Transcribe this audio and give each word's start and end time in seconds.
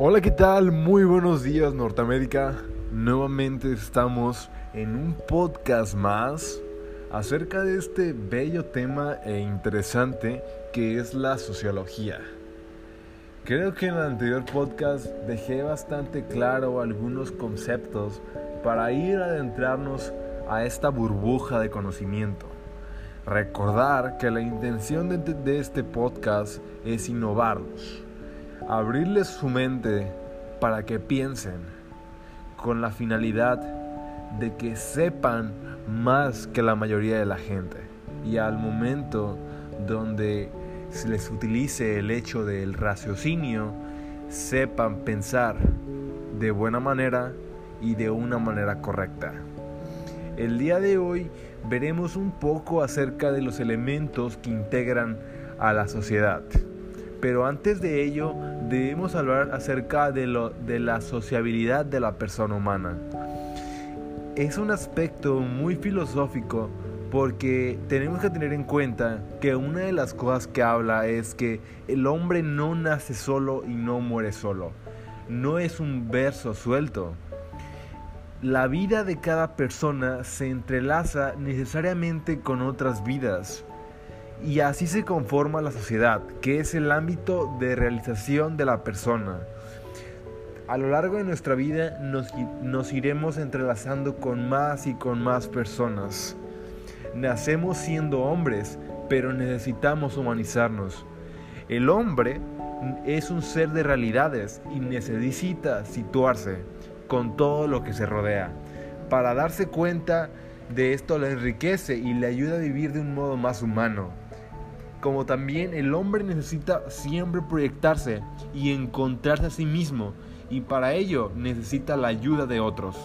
Hola, 0.00 0.20
¿qué 0.20 0.30
tal? 0.30 0.70
Muy 0.70 1.02
buenos 1.02 1.42
días 1.42 1.74
Norteamérica. 1.74 2.54
Nuevamente 2.92 3.72
estamos 3.72 4.48
en 4.72 4.94
un 4.94 5.12
podcast 5.12 5.96
más 5.96 6.60
acerca 7.10 7.64
de 7.64 7.78
este 7.78 8.12
bello 8.12 8.64
tema 8.66 9.16
e 9.24 9.40
interesante 9.40 10.40
que 10.72 11.00
es 11.00 11.14
la 11.14 11.36
sociología. 11.36 12.20
Creo 13.42 13.74
que 13.74 13.86
en 13.86 13.94
el 13.94 14.02
anterior 14.02 14.44
podcast 14.44 15.06
dejé 15.26 15.64
bastante 15.64 16.24
claro 16.26 16.80
algunos 16.80 17.32
conceptos 17.32 18.22
para 18.62 18.92
ir 18.92 19.16
adentrarnos 19.18 20.12
a 20.48 20.64
esta 20.64 20.90
burbuja 20.90 21.58
de 21.58 21.70
conocimiento. 21.70 22.46
Recordar 23.26 24.16
que 24.18 24.30
la 24.30 24.42
intención 24.42 25.08
de, 25.08 25.18
de 25.18 25.58
este 25.58 25.82
podcast 25.82 26.62
es 26.84 27.08
innovarlos 27.08 28.04
abrirles 28.68 29.28
su 29.28 29.48
mente 29.48 30.12
para 30.60 30.84
que 30.84 31.00
piensen 31.00 31.62
con 32.58 32.82
la 32.82 32.90
finalidad 32.90 33.58
de 34.38 34.54
que 34.56 34.76
sepan 34.76 35.52
más 35.88 36.46
que 36.48 36.60
la 36.60 36.74
mayoría 36.74 37.18
de 37.18 37.24
la 37.24 37.38
gente. 37.38 37.78
Y 38.26 38.36
al 38.36 38.58
momento 38.58 39.38
donde 39.86 40.50
se 40.90 41.08
les 41.08 41.30
utilice 41.30 41.98
el 41.98 42.10
hecho 42.10 42.44
del 42.44 42.74
raciocinio, 42.74 43.72
sepan 44.28 44.96
pensar 44.98 45.56
de 46.38 46.50
buena 46.50 46.78
manera 46.78 47.32
y 47.80 47.94
de 47.94 48.10
una 48.10 48.38
manera 48.38 48.82
correcta. 48.82 49.32
El 50.36 50.58
día 50.58 50.78
de 50.78 50.98
hoy 50.98 51.30
veremos 51.70 52.16
un 52.16 52.32
poco 52.32 52.82
acerca 52.82 53.32
de 53.32 53.40
los 53.40 53.60
elementos 53.60 54.36
que 54.36 54.50
integran 54.50 55.16
a 55.58 55.72
la 55.72 55.88
sociedad. 55.88 56.42
Pero 57.20 57.46
antes 57.46 57.80
de 57.80 58.04
ello, 58.04 58.34
debemos 58.68 59.14
hablar 59.14 59.50
acerca 59.52 60.12
de, 60.12 60.26
la 60.26 61.00
sociabilidad 61.00 61.84
de 61.84 62.00
la 62.00 62.12
persona 62.12 62.54
humana. 62.54 62.96
Es 64.36 64.56
un 64.56 64.70
aspecto 64.70 65.40
muy 65.40 65.74
filosófico 65.74 66.70
porque 67.10 67.78
tenemos 67.88 68.20
que 68.20 68.30
tener 68.30 68.52
en 68.52 68.64
cuenta 68.64 69.20
que 69.40 69.56
una 69.56 69.80
de 69.80 69.92
las 69.92 70.14
cosas 70.14 70.46
que 70.46 70.62
habla 70.62 71.06
es 71.06 71.34
que 71.34 71.60
el 71.88 72.06
hombre 72.06 72.42
no 72.42 72.74
nace 72.74 73.14
solo 73.14 73.64
y 73.66 73.74
no 73.74 74.00
muere 74.00 74.32
solo. 74.32 74.72
No 75.28 75.58
es 75.58 75.80
un 75.80 76.10
verso 76.10 76.54
suelto. 76.54 77.14
La 78.42 78.68
vida 78.68 79.02
de 79.02 79.18
cada 79.18 79.56
persona 79.56 80.22
se 80.22 80.48
entrelaza 80.48 81.34
necesariamente 81.36 82.38
con 82.38 82.62
otras 82.62 83.02
vidas. 83.02 83.64
Y 84.44 84.60
así 84.60 84.86
se 84.86 85.04
conforma 85.04 85.60
la 85.62 85.72
sociedad, 85.72 86.22
que 86.40 86.60
es 86.60 86.74
el 86.74 86.92
ámbito 86.92 87.56
de 87.58 87.74
realización 87.74 88.56
de 88.56 88.64
la 88.64 88.84
persona. 88.84 89.40
A 90.68 90.78
lo 90.78 90.90
largo 90.90 91.16
de 91.16 91.24
nuestra 91.24 91.56
vida 91.56 91.98
nos, 91.98 92.92
iremos 92.92 93.36
entrelazando 93.36 94.16
con 94.16 94.48
más 94.48 94.86
y 94.86 94.94
con 94.94 95.20
más 95.20 95.48
personas. 95.48 96.36
Nacemos 97.14 97.78
siendo 97.78 98.20
hombres, 98.20 98.78
pero 99.08 99.32
necesitamos 99.32 100.16
humanizarnos. 100.16 101.04
El 101.68 101.88
hombre 101.88 102.40
es 103.04 103.30
un 103.30 103.42
ser 103.42 103.70
de 103.70 103.82
realidades 103.82 104.62
y 104.72 104.78
necesita 104.78 105.84
situarse 105.84 106.58
con 107.08 107.36
todo 107.36 107.66
lo 107.66 107.82
que 107.82 107.92
se 107.92 108.06
rodea. 108.06 108.52
Para 109.10 109.34
darse 109.34 109.66
cuenta 109.66 110.30
de 110.72 110.92
esto 110.92 111.18
le 111.18 111.32
enriquece 111.32 111.96
y 111.96 112.14
le 112.14 112.28
ayuda 112.28 112.54
a 112.54 112.60
vivir 112.60 112.92
de 112.92 113.00
un 113.00 113.14
modo 113.14 113.36
más 113.36 113.62
humano 113.62 114.27
como 115.00 115.26
también 115.26 115.74
el 115.74 115.94
hombre 115.94 116.24
necesita 116.24 116.90
siempre 116.90 117.40
proyectarse 117.42 118.22
y 118.54 118.72
encontrarse 118.72 119.46
a 119.46 119.50
sí 119.50 119.64
mismo, 119.64 120.12
y 120.50 120.60
para 120.62 120.94
ello 120.94 121.30
necesita 121.36 121.96
la 121.96 122.08
ayuda 122.08 122.46
de 122.46 122.60
otros. 122.60 122.96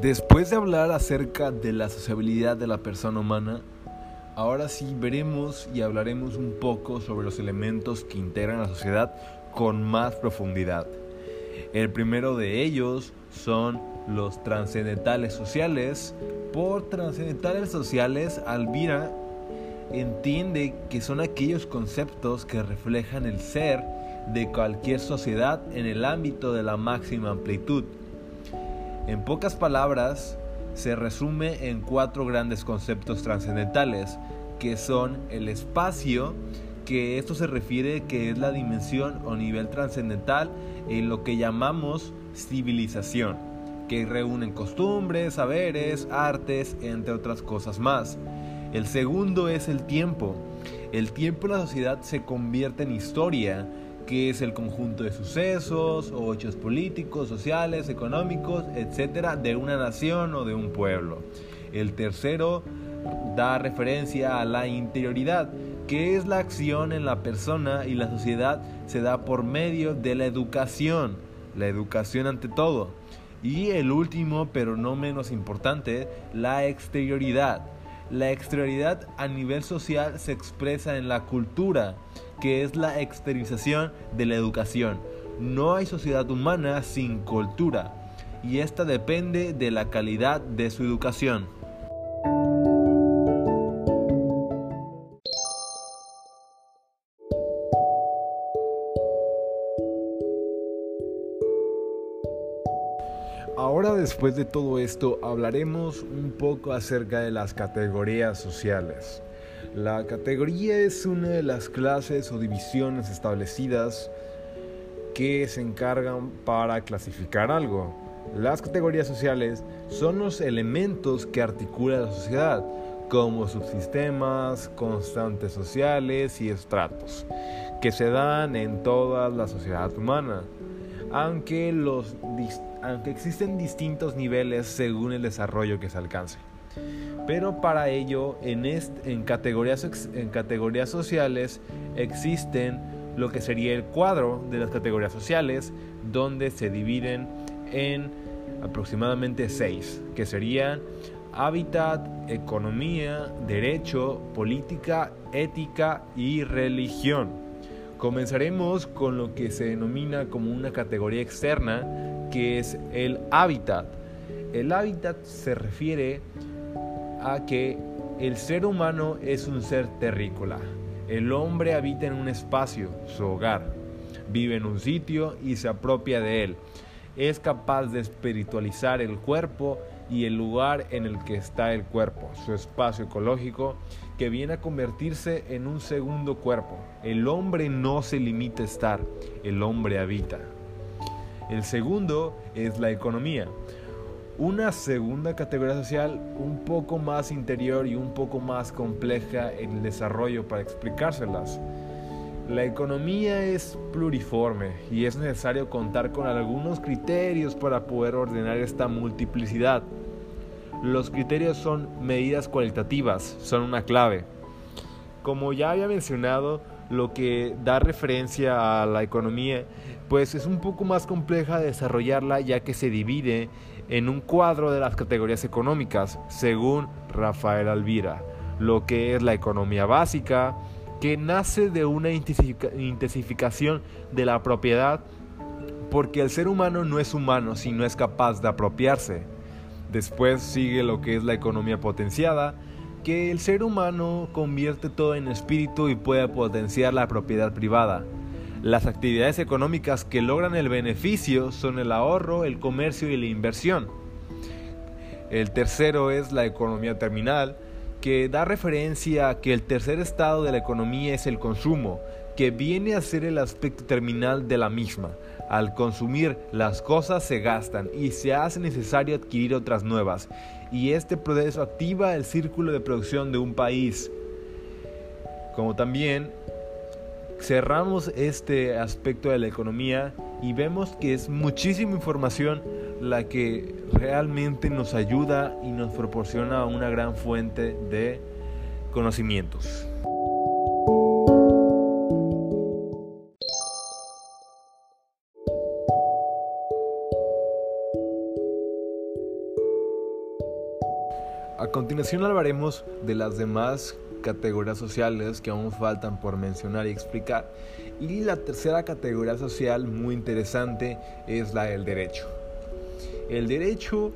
Después 0.00 0.50
de 0.50 0.56
hablar 0.56 0.92
acerca 0.92 1.50
de 1.50 1.72
la 1.72 1.88
sociabilidad 1.88 2.56
de 2.56 2.66
la 2.66 2.78
persona 2.78 3.20
humana, 3.20 3.62
ahora 4.36 4.68
sí 4.68 4.94
veremos 4.96 5.68
y 5.74 5.80
hablaremos 5.80 6.36
un 6.36 6.58
poco 6.60 7.00
sobre 7.00 7.24
los 7.24 7.38
elementos 7.38 8.04
que 8.04 8.18
integran 8.18 8.60
la 8.60 8.68
sociedad 8.68 9.14
con 9.52 9.82
más 9.82 10.14
profundidad. 10.14 10.86
El 11.72 11.90
primero 11.90 12.36
de 12.36 12.62
ellos 12.62 13.12
son 13.30 13.80
los 14.08 14.42
trascendentales 14.42 15.34
sociales. 15.34 16.14
Por 16.52 16.88
trascendentales 16.88 17.70
sociales, 17.70 18.40
Alvira 18.46 19.10
entiende 19.92 20.74
que 20.90 21.00
son 21.00 21.20
aquellos 21.20 21.66
conceptos 21.66 22.44
que 22.44 22.62
reflejan 22.62 23.26
el 23.26 23.40
ser 23.40 23.82
de 24.32 24.48
cualquier 24.50 25.00
sociedad 25.00 25.60
en 25.72 25.86
el 25.86 26.04
ámbito 26.04 26.52
de 26.52 26.62
la 26.62 26.76
máxima 26.76 27.30
amplitud. 27.30 27.84
En 29.06 29.24
pocas 29.24 29.54
palabras, 29.54 30.36
se 30.74 30.96
resume 30.96 31.68
en 31.68 31.80
cuatro 31.80 32.26
grandes 32.26 32.64
conceptos 32.64 33.22
trascendentales, 33.22 34.18
que 34.58 34.76
son 34.76 35.18
el 35.30 35.48
espacio, 35.48 36.34
que 36.86 37.18
esto 37.18 37.34
se 37.34 37.46
refiere 37.46 38.04
que 38.04 38.30
es 38.30 38.38
la 38.38 38.52
dimensión 38.52 39.20
o 39.26 39.36
nivel 39.36 39.68
trascendental 39.68 40.50
en 40.88 41.10
lo 41.10 41.22
que 41.22 41.36
llamamos 41.36 42.14
civilización, 42.34 43.36
que 43.88 44.06
reúnen 44.06 44.52
costumbres, 44.52 45.34
saberes, 45.34 46.08
artes, 46.10 46.76
entre 46.80 47.12
otras 47.12 47.42
cosas 47.42 47.78
más. 47.78 48.16
El 48.72 48.86
segundo 48.86 49.48
es 49.48 49.68
el 49.68 49.82
tiempo. 49.82 50.36
El 50.92 51.12
tiempo 51.12 51.46
en 51.46 51.52
la 51.52 51.60
sociedad 51.60 52.00
se 52.02 52.22
convierte 52.22 52.84
en 52.84 52.92
historia, 52.92 53.66
que 54.06 54.30
es 54.30 54.40
el 54.40 54.54
conjunto 54.54 55.02
de 55.02 55.12
sucesos 55.12 56.12
o 56.12 56.32
hechos 56.32 56.54
políticos, 56.54 57.28
sociales, 57.28 57.88
económicos, 57.88 58.64
etcétera, 58.76 59.36
de 59.36 59.56
una 59.56 59.76
nación 59.76 60.34
o 60.34 60.44
de 60.44 60.54
un 60.54 60.70
pueblo. 60.70 61.18
El 61.72 61.94
tercero 61.94 62.62
da 63.36 63.58
referencia 63.58 64.40
a 64.40 64.44
la 64.44 64.66
interioridad, 64.68 65.50
que 65.86 66.16
es 66.16 66.26
la 66.26 66.38
acción 66.38 66.92
en 66.92 67.04
la 67.04 67.22
persona 67.22 67.86
y 67.86 67.94
la 67.94 68.10
sociedad 68.10 68.62
se 68.86 69.00
da 69.00 69.24
por 69.24 69.44
medio 69.44 69.94
de 69.94 70.14
la 70.14 70.26
educación, 70.26 71.16
la 71.56 71.66
educación 71.66 72.26
ante 72.26 72.48
todo. 72.48 72.90
Y 73.42 73.70
el 73.70 73.92
último, 73.92 74.48
pero 74.52 74.76
no 74.76 74.96
menos 74.96 75.30
importante, 75.30 76.08
la 76.32 76.66
exterioridad. 76.66 77.66
La 78.10 78.30
exterioridad 78.30 79.06
a 79.16 79.28
nivel 79.28 79.62
social 79.62 80.18
se 80.18 80.32
expresa 80.32 80.96
en 80.96 81.08
la 81.08 81.24
cultura, 81.24 81.96
que 82.40 82.62
es 82.62 82.76
la 82.76 83.00
exteriorización 83.00 83.92
de 84.16 84.26
la 84.26 84.34
educación. 84.34 84.98
No 85.38 85.74
hay 85.74 85.86
sociedad 85.86 86.28
humana 86.30 86.82
sin 86.82 87.20
cultura, 87.20 87.94
y 88.42 88.58
esta 88.58 88.84
depende 88.84 89.52
de 89.52 89.70
la 89.70 89.90
calidad 89.90 90.40
de 90.40 90.70
su 90.70 90.82
educación. 90.82 91.46
Después 103.94 104.34
de 104.34 104.44
todo 104.44 104.78
esto 104.80 105.20
hablaremos 105.22 106.02
un 106.02 106.32
poco 106.32 106.72
acerca 106.72 107.20
de 107.20 107.30
las 107.30 107.54
categorías 107.54 108.38
sociales. 108.38 109.22
La 109.74 110.04
categoría 110.06 110.76
es 110.78 111.06
una 111.06 111.28
de 111.28 111.42
las 111.44 111.68
clases 111.68 112.32
o 112.32 112.38
divisiones 112.38 113.08
establecidas 113.10 114.10
que 115.14 115.46
se 115.46 115.60
encargan 115.60 116.30
para 116.44 116.80
clasificar 116.80 117.50
algo. 117.50 117.94
Las 118.36 118.60
categorías 118.60 119.06
sociales 119.06 119.62
son 119.88 120.18
los 120.18 120.40
elementos 120.40 121.24
que 121.24 121.40
articulan 121.40 122.06
la 122.06 122.12
sociedad, 122.12 122.64
como 123.08 123.46
subsistemas, 123.46 124.68
constantes 124.70 125.52
sociales 125.52 126.40
y 126.40 126.50
estratos, 126.50 127.24
que 127.80 127.92
se 127.92 128.10
dan 128.10 128.56
en 128.56 128.82
toda 128.82 129.28
la 129.28 129.46
sociedad 129.46 129.96
humana 129.96 130.42
aunque, 131.12 131.72
los, 131.72 132.16
aunque 132.82 133.10
existen 133.10 133.58
distintos 133.58 134.16
niveles 134.16 134.66
según 134.66 135.12
el 135.12 135.22
desarrollo 135.22 135.78
que 135.80 135.90
se 135.90 135.98
alcance. 135.98 136.38
Pero 137.26 137.60
para 137.60 137.88
ello, 137.88 138.38
en, 138.42 138.64
en, 138.66 139.22
categorías, 139.24 139.84
en 140.14 140.28
categorías 140.28 140.90
sociales 140.90 141.60
existen 141.96 142.80
lo 143.16 143.30
que 143.30 143.40
sería 143.40 143.72
el 143.72 143.84
cuadro 143.84 144.44
de 144.50 144.58
las 144.58 144.70
categorías 144.70 145.12
sociales, 145.12 145.72
donde 146.12 146.50
se 146.50 146.70
dividen 146.70 147.26
en 147.72 148.10
aproximadamente 148.62 149.48
seis, 149.48 150.02
que 150.14 150.26
serían 150.26 150.80
hábitat, 151.32 152.06
economía, 152.28 153.32
derecho, 153.46 154.20
política, 154.34 155.12
ética 155.32 156.02
y 156.16 156.44
religión. 156.44 157.45
Comenzaremos 157.98 158.86
con 158.86 159.16
lo 159.16 159.34
que 159.34 159.50
se 159.50 159.64
denomina 159.64 160.26
como 160.26 160.50
una 160.50 160.70
categoría 160.70 161.22
externa, 161.22 162.28
que 162.30 162.58
es 162.58 162.76
el 162.92 163.20
hábitat. 163.30 163.86
El 164.52 164.70
hábitat 164.72 165.24
se 165.24 165.54
refiere 165.54 166.20
a 167.22 167.46
que 167.46 167.78
el 168.20 168.36
ser 168.36 168.66
humano 168.66 169.16
es 169.22 169.48
un 169.48 169.62
ser 169.62 169.86
terrícola. 169.98 170.58
El 171.08 171.32
hombre 171.32 171.74
habita 171.74 172.06
en 172.06 172.12
un 172.12 172.28
espacio, 172.28 172.90
su 173.06 173.24
hogar. 173.24 173.72
Vive 174.30 174.56
en 174.56 174.66
un 174.66 174.78
sitio 174.78 175.36
y 175.42 175.56
se 175.56 175.68
apropia 175.68 176.20
de 176.20 176.44
él. 176.44 176.56
Es 177.16 177.40
capaz 177.40 177.86
de 177.86 178.00
espiritualizar 178.00 179.00
el 179.00 179.16
cuerpo 179.16 179.78
y 180.10 180.26
el 180.26 180.36
lugar 180.36 180.86
en 180.90 181.06
el 181.06 181.18
que 181.24 181.36
está 181.36 181.72
el 181.72 181.82
cuerpo, 181.84 182.30
su 182.44 182.52
espacio 182.52 183.06
ecológico, 183.06 183.76
que 184.18 184.30
viene 184.30 184.54
a 184.54 184.60
convertirse 184.60 185.44
en 185.48 185.66
un 185.66 185.80
segundo 185.80 186.36
cuerpo. 186.36 186.78
El 187.02 187.28
hombre 187.28 187.68
no 187.68 188.02
se 188.02 188.18
limita 188.18 188.62
a 188.62 188.66
estar, 188.66 189.00
el 189.44 189.62
hombre 189.62 189.98
habita. 189.98 190.38
El 191.50 191.62
segundo 191.62 192.36
es 192.54 192.78
la 192.78 192.90
economía. 192.90 193.46
Una 194.38 194.72
segunda 194.72 195.34
categoría 195.34 195.74
social 195.74 196.20
un 196.38 196.64
poco 196.64 196.98
más 196.98 197.30
interior 197.30 197.86
y 197.86 197.94
un 197.94 198.12
poco 198.12 198.40
más 198.40 198.72
compleja 198.72 199.52
en 199.52 199.78
el 199.78 199.82
desarrollo 199.82 200.46
para 200.46 200.62
explicárselas. 200.62 201.60
La 202.48 202.64
economía 202.64 203.42
es 203.44 203.78
pluriforme 203.92 204.72
y 204.90 205.06
es 205.06 205.16
necesario 205.16 205.68
contar 205.68 206.12
con 206.12 206.26
algunos 206.26 206.80
criterios 206.80 207.54
para 207.54 207.86
poder 207.86 208.14
ordenar 208.14 208.56
esta 208.58 208.88
multiplicidad. 208.88 209.82
Los 210.82 211.10
criterios 211.10 211.56
son 211.56 211.88
medidas 212.04 212.48
cualitativas, 212.48 213.36
son 213.40 213.62
una 213.62 213.82
clave. 213.82 214.24
Como 215.22 215.52
ya 215.52 215.72
había 215.72 215.88
mencionado, 215.88 216.62
lo 216.90 217.12
que 217.12 217.56
da 217.64 217.78
referencia 217.78 218.82
a 218.82 218.86
la 218.86 219.02
economía, 219.02 219.64
pues 220.08 220.34
es 220.34 220.46
un 220.46 220.60
poco 220.60 220.84
más 220.84 221.06
compleja 221.06 221.58
de 221.58 221.66
desarrollarla 221.66 222.40
ya 222.40 222.60
que 222.60 222.74
se 222.74 222.90
divide 222.90 223.48
en 223.88 224.08
un 224.08 224.20
cuadro 224.20 224.70
de 224.70 224.80
las 224.80 224.96
categorías 224.96 225.44
económicas, 225.44 226.18
según 226.28 226.88
Rafael 227.12 227.68
Alvira, 227.68 228.22
lo 228.58 228.86
que 228.86 229.14
es 229.14 229.22
la 229.22 229.34
economía 229.34 229.86
básica, 229.86 230.56
que 231.00 231.16
nace 231.16 231.70
de 231.70 231.84
una 231.84 232.10
intensificación 232.10 233.82
de 234.12 234.24
la 234.24 234.42
propiedad 234.42 235.00
porque 235.90 236.20
el 236.20 236.30
ser 236.30 236.48
humano 236.48 236.84
no 236.84 236.98
es 236.98 237.14
humano 237.14 237.54
si 237.54 237.72
no 237.72 237.84
es 237.84 237.96
capaz 237.96 238.40
de 238.40 238.48
apropiarse. 238.48 239.22
Después 239.92 240.42
sigue 240.42 240.82
lo 240.82 241.00
que 241.00 241.16
es 241.16 241.24
la 241.24 241.34
economía 241.34 241.80
potenciada, 241.80 242.54
que 243.04 243.30
el 243.30 243.38
ser 243.38 243.62
humano 243.62 244.28
convierte 244.32 244.88
todo 244.88 245.14
en 245.14 245.28
espíritu 245.28 245.88
y 245.88 245.94
puede 245.94 246.26
potenciar 246.28 246.92
la 246.92 247.06
propiedad 247.06 247.52
privada. 247.54 248.04
Las 248.62 248.86
actividades 248.86 249.38
económicas 249.38 250.04
que 250.04 250.22
logran 250.22 250.56
el 250.56 250.68
beneficio 250.68 251.52
son 251.52 251.78
el 251.78 251.92
ahorro, 251.92 252.44
el 252.44 252.58
comercio 252.58 253.08
y 253.08 253.16
la 253.16 253.26
inversión. 253.26 253.88
El 255.30 255.52
tercero 255.52 256.10
es 256.10 256.32
la 256.32 256.46
economía 256.46 256.98
terminal, 256.98 257.56
que 258.00 258.28
da 258.28 258.44
referencia 258.44 259.28
a 259.28 259.40
que 259.40 259.52
el 259.52 259.62
tercer 259.62 260.00
estado 260.00 260.42
de 260.42 260.52
la 260.52 260.58
economía 260.58 261.14
es 261.14 261.26
el 261.26 261.38
consumo, 261.38 262.00
que 262.36 262.50
viene 262.50 262.94
a 262.94 263.00
ser 263.00 263.24
el 263.24 263.38
aspecto 263.38 263.84
terminal 263.84 264.46
de 264.48 264.58
la 264.58 264.68
misma. 264.68 265.10
Al 265.48 265.74
consumir, 265.74 266.36
las 266.52 266.82
cosas 266.82 267.22
se 267.22 267.40
gastan 267.40 267.88
y 267.96 268.10
se 268.10 268.34
hace 268.34 268.58
necesario 268.60 269.14
adquirir 269.14 269.54
otras 269.54 269.84
nuevas, 269.84 270.28
y 270.72 270.92
este 270.92 271.16
proceso 271.16 271.62
activa 271.62 272.14
el 272.14 272.24
círculo 272.24 272.72
de 272.72 272.80
producción 272.80 273.32
de 273.32 273.38
un 273.38 273.54
país. 273.54 274.10
Como 275.54 275.76
también 275.76 276.30
cerramos 277.40 278.08
este 278.16 278.76
aspecto 278.76 279.30
de 279.30 279.38
la 279.38 279.46
economía 279.46 280.12
y 280.42 280.52
vemos 280.52 280.96
que 281.00 281.14
es 281.14 281.28
muchísima 281.28 281.92
información 281.92 282.62
la 283.00 283.24
que 283.24 283.74
realmente 283.92 284.70
nos 284.70 284.94
ayuda 284.94 285.54
y 285.62 285.70
nos 285.70 285.92
proporciona 285.92 286.64
una 286.64 286.88
gran 286.90 287.14
fuente 287.14 287.76
de 287.90 288.20
conocimientos. 288.92 289.86
Continuación 301.96 302.24
hablaremos 302.24 302.84
de 303.06 303.14
las 303.14 303.38
demás 303.38 303.96
categorías 304.20 304.76
sociales 304.76 305.40
que 305.40 305.48
aún 305.48 305.72
faltan 305.72 306.20
por 306.20 306.36
mencionar 306.36 306.86
y 306.86 306.90
explicar. 306.90 307.50
Y 307.98 308.20
la 308.20 308.36
tercera 308.36 308.82
categoría 308.82 309.38
social 309.38 309.86
muy 309.86 310.14
interesante 310.14 310.98
es 311.26 311.54
la 311.54 311.62
del 311.62 311.86
derecho. 311.86 312.26
El 313.30 313.48
derecho 313.48 314.12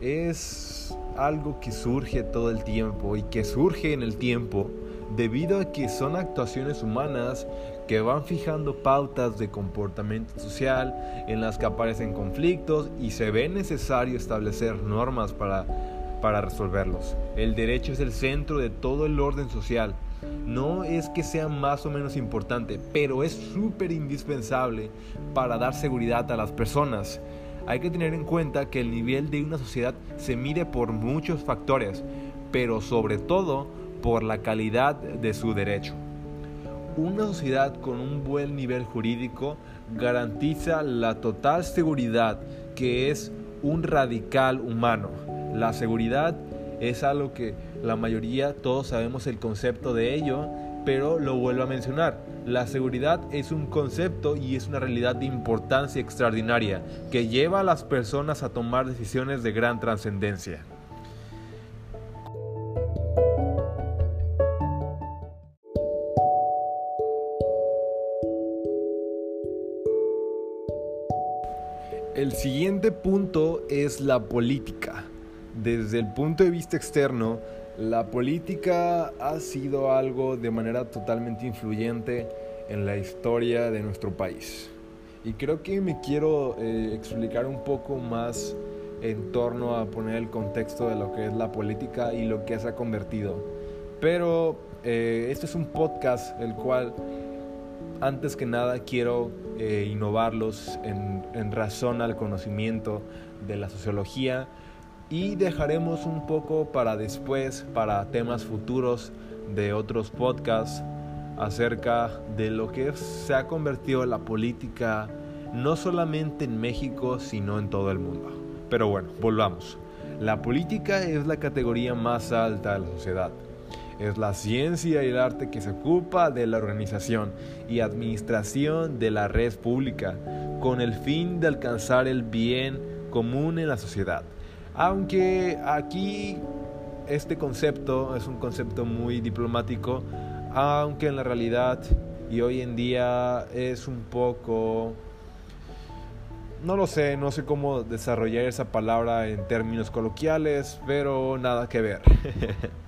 es 0.00 0.96
algo 1.16 1.58
que 1.58 1.72
surge 1.72 2.22
todo 2.22 2.52
el 2.52 2.62
tiempo 2.62 3.16
y 3.16 3.24
que 3.24 3.42
surge 3.42 3.92
en 3.92 4.04
el 4.04 4.18
tiempo 4.18 4.70
debido 5.16 5.58
a 5.58 5.72
que 5.72 5.88
son 5.88 6.14
actuaciones 6.14 6.84
humanas 6.84 7.44
que 7.88 8.00
van 8.00 8.22
fijando 8.22 8.84
pautas 8.84 9.36
de 9.36 9.50
comportamiento 9.50 10.38
social 10.38 10.94
en 11.26 11.40
las 11.40 11.58
que 11.58 11.66
aparecen 11.66 12.12
conflictos 12.12 12.88
y 13.00 13.10
se 13.10 13.32
ve 13.32 13.48
necesario 13.48 14.16
establecer 14.16 14.76
normas 14.76 15.32
para, 15.32 15.66
para 16.20 16.40
resolverlos. 16.40 17.16
El 17.36 17.54
derecho 17.54 17.92
es 17.92 18.00
el 18.00 18.12
centro 18.12 18.58
de 18.58 18.70
todo 18.70 19.06
el 19.06 19.20
orden 19.20 19.48
social. 19.48 19.94
No 20.46 20.84
es 20.84 21.08
que 21.10 21.22
sea 21.22 21.48
más 21.48 21.86
o 21.86 21.90
menos 21.90 22.16
importante, 22.16 22.80
pero 22.92 23.22
es 23.22 23.32
súper 23.32 23.92
indispensable 23.92 24.90
para 25.34 25.58
dar 25.58 25.74
seguridad 25.74 26.30
a 26.32 26.36
las 26.36 26.52
personas. 26.52 27.20
Hay 27.66 27.80
que 27.80 27.90
tener 27.90 28.14
en 28.14 28.24
cuenta 28.24 28.70
que 28.70 28.80
el 28.80 28.90
nivel 28.90 29.30
de 29.30 29.42
una 29.42 29.58
sociedad 29.58 29.94
se 30.16 30.36
mide 30.36 30.64
por 30.64 30.92
muchos 30.92 31.42
factores, 31.42 32.02
pero 32.52 32.80
sobre 32.80 33.18
todo 33.18 33.66
por 34.02 34.22
la 34.22 34.38
calidad 34.38 34.94
de 34.94 35.34
su 35.34 35.52
derecho. 35.52 35.94
Una 36.96 37.26
sociedad 37.26 37.78
con 37.80 38.00
un 38.00 38.24
buen 38.24 38.56
nivel 38.56 38.84
jurídico 38.84 39.56
garantiza 39.94 40.82
la 40.82 41.20
total 41.20 41.64
seguridad 41.64 42.40
que 42.74 43.10
es 43.10 43.32
un 43.62 43.82
radical 43.82 44.60
humano. 44.60 45.10
La 45.56 45.72
seguridad 45.72 46.34
es 46.80 47.02
algo 47.02 47.32
que 47.32 47.54
la 47.82 47.96
mayoría, 47.96 48.54
todos 48.54 48.88
sabemos 48.88 49.26
el 49.26 49.38
concepto 49.38 49.94
de 49.94 50.14
ello, 50.14 50.50
pero 50.84 51.18
lo 51.18 51.36
vuelvo 51.36 51.62
a 51.62 51.66
mencionar. 51.66 52.18
La 52.44 52.66
seguridad 52.66 53.22
es 53.32 53.52
un 53.52 53.64
concepto 53.64 54.36
y 54.36 54.56
es 54.56 54.68
una 54.68 54.80
realidad 54.80 55.16
de 55.16 55.24
importancia 55.24 55.98
extraordinaria 55.98 56.82
que 57.10 57.28
lleva 57.28 57.60
a 57.60 57.64
las 57.64 57.84
personas 57.84 58.42
a 58.42 58.50
tomar 58.50 58.84
decisiones 58.84 59.42
de 59.42 59.52
gran 59.52 59.80
trascendencia. 59.80 60.62
El 72.14 72.32
siguiente 72.32 72.92
punto 72.92 73.62
es 73.70 74.02
la 74.02 74.20
política. 74.20 75.06
Desde 75.62 76.00
el 76.00 76.12
punto 76.12 76.44
de 76.44 76.50
vista 76.50 76.76
externo, 76.76 77.38
la 77.78 78.08
política 78.08 79.12
ha 79.18 79.40
sido 79.40 79.90
algo 79.90 80.36
de 80.36 80.50
manera 80.50 80.84
totalmente 80.84 81.46
influyente 81.46 82.28
en 82.68 82.84
la 82.84 82.98
historia 82.98 83.70
de 83.70 83.80
nuestro 83.80 84.14
país. 84.14 84.70
Y 85.24 85.32
creo 85.32 85.62
que 85.62 85.80
me 85.80 85.98
quiero 86.02 86.56
eh, 86.58 86.90
explicar 86.94 87.46
un 87.46 87.64
poco 87.64 87.96
más 87.96 88.54
en 89.00 89.32
torno 89.32 89.76
a 89.76 89.86
poner 89.86 90.16
el 90.16 90.28
contexto 90.28 90.90
de 90.90 90.94
lo 90.94 91.14
que 91.14 91.24
es 91.24 91.32
la 91.32 91.50
política 91.52 92.12
y 92.12 92.26
lo 92.26 92.44
que 92.44 92.58
se 92.58 92.68
ha 92.68 92.74
convertido. 92.74 93.42
Pero 93.98 94.56
eh, 94.84 95.28
este 95.30 95.46
es 95.46 95.54
un 95.54 95.64
podcast 95.64 96.38
el 96.38 96.54
cual 96.54 96.92
antes 98.02 98.36
que 98.36 98.44
nada 98.44 98.80
quiero 98.80 99.30
eh, 99.58 99.88
innovarlos 99.90 100.78
en, 100.84 101.24
en 101.32 101.50
razón 101.50 102.02
al 102.02 102.14
conocimiento 102.14 103.00
de 103.46 103.56
la 103.56 103.70
sociología 103.70 104.48
y 105.10 105.36
dejaremos 105.36 106.04
un 106.04 106.26
poco 106.26 106.72
para 106.72 106.96
después, 106.96 107.64
para 107.74 108.04
temas 108.06 108.44
futuros 108.44 109.12
de 109.54 109.72
otros 109.72 110.10
podcasts 110.10 110.82
acerca 111.38 112.10
de 112.36 112.50
lo 112.50 112.72
que 112.72 112.92
se 112.94 113.34
ha 113.34 113.46
convertido 113.46 114.04
la 114.06 114.18
política 114.18 115.08
no 115.52 115.76
solamente 115.76 116.44
en 116.44 116.60
México, 116.60 117.18
sino 117.20 117.58
en 117.58 117.70
todo 117.70 117.90
el 117.90 117.98
mundo. 117.98 118.30
Pero 118.68 118.88
bueno, 118.88 119.08
volvamos. 119.20 119.78
La 120.20 120.42
política 120.42 121.02
es 121.02 121.26
la 121.26 121.36
categoría 121.36 121.94
más 121.94 122.32
alta 122.32 122.74
de 122.74 122.80
la 122.80 122.86
sociedad. 122.86 123.30
Es 124.00 124.18
la 124.18 124.34
ciencia 124.34 125.02
y 125.02 125.08
el 125.08 125.18
arte 125.18 125.50
que 125.50 125.60
se 125.60 125.70
ocupa 125.70 126.30
de 126.30 126.46
la 126.46 126.58
organización 126.58 127.32
y 127.68 127.80
administración 127.80 128.98
de 128.98 129.10
la 129.10 129.28
red 129.28 129.54
pública 129.54 130.14
con 130.60 130.80
el 130.80 130.94
fin 130.94 131.40
de 131.40 131.46
alcanzar 131.46 132.08
el 132.08 132.22
bien 132.22 132.80
común 133.10 133.58
en 133.58 133.68
la 133.68 133.76
sociedad. 133.76 134.22
Aunque 134.76 135.58
aquí 135.64 136.36
este 137.08 137.38
concepto 137.38 138.14
es 138.16 138.26
un 138.26 138.36
concepto 138.36 138.84
muy 138.84 139.20
diplomático, 139.20 140.02
aunque 140.52 141.06
en 141.06 141.16
la 141.16 141.22
realidad 141.22 141.80
y 142.30 142.40
hoy 142.40 142.60
en 142.60 142.76
día 142.76 143.46
es 143.54 143.88
un 143.88 144.00
poco 144.10 144.92
no 146.64 146.76
lo 146.76 146.86
sé, 146.86 147.16
no 147.16 147.30
sé 147.30 147.44
cómo 147.44 147.82
desarrollar 147.84 148.44
esa 148.44 148.66
palabra 148.66 149.28
en 149.28 149.46
términos 149.46 149.90
coloquiales, 149.90 150.80
pero 150.86 151.38
nada 151.38 151.68
que 151.68 151.80
ver. 151.80 152.02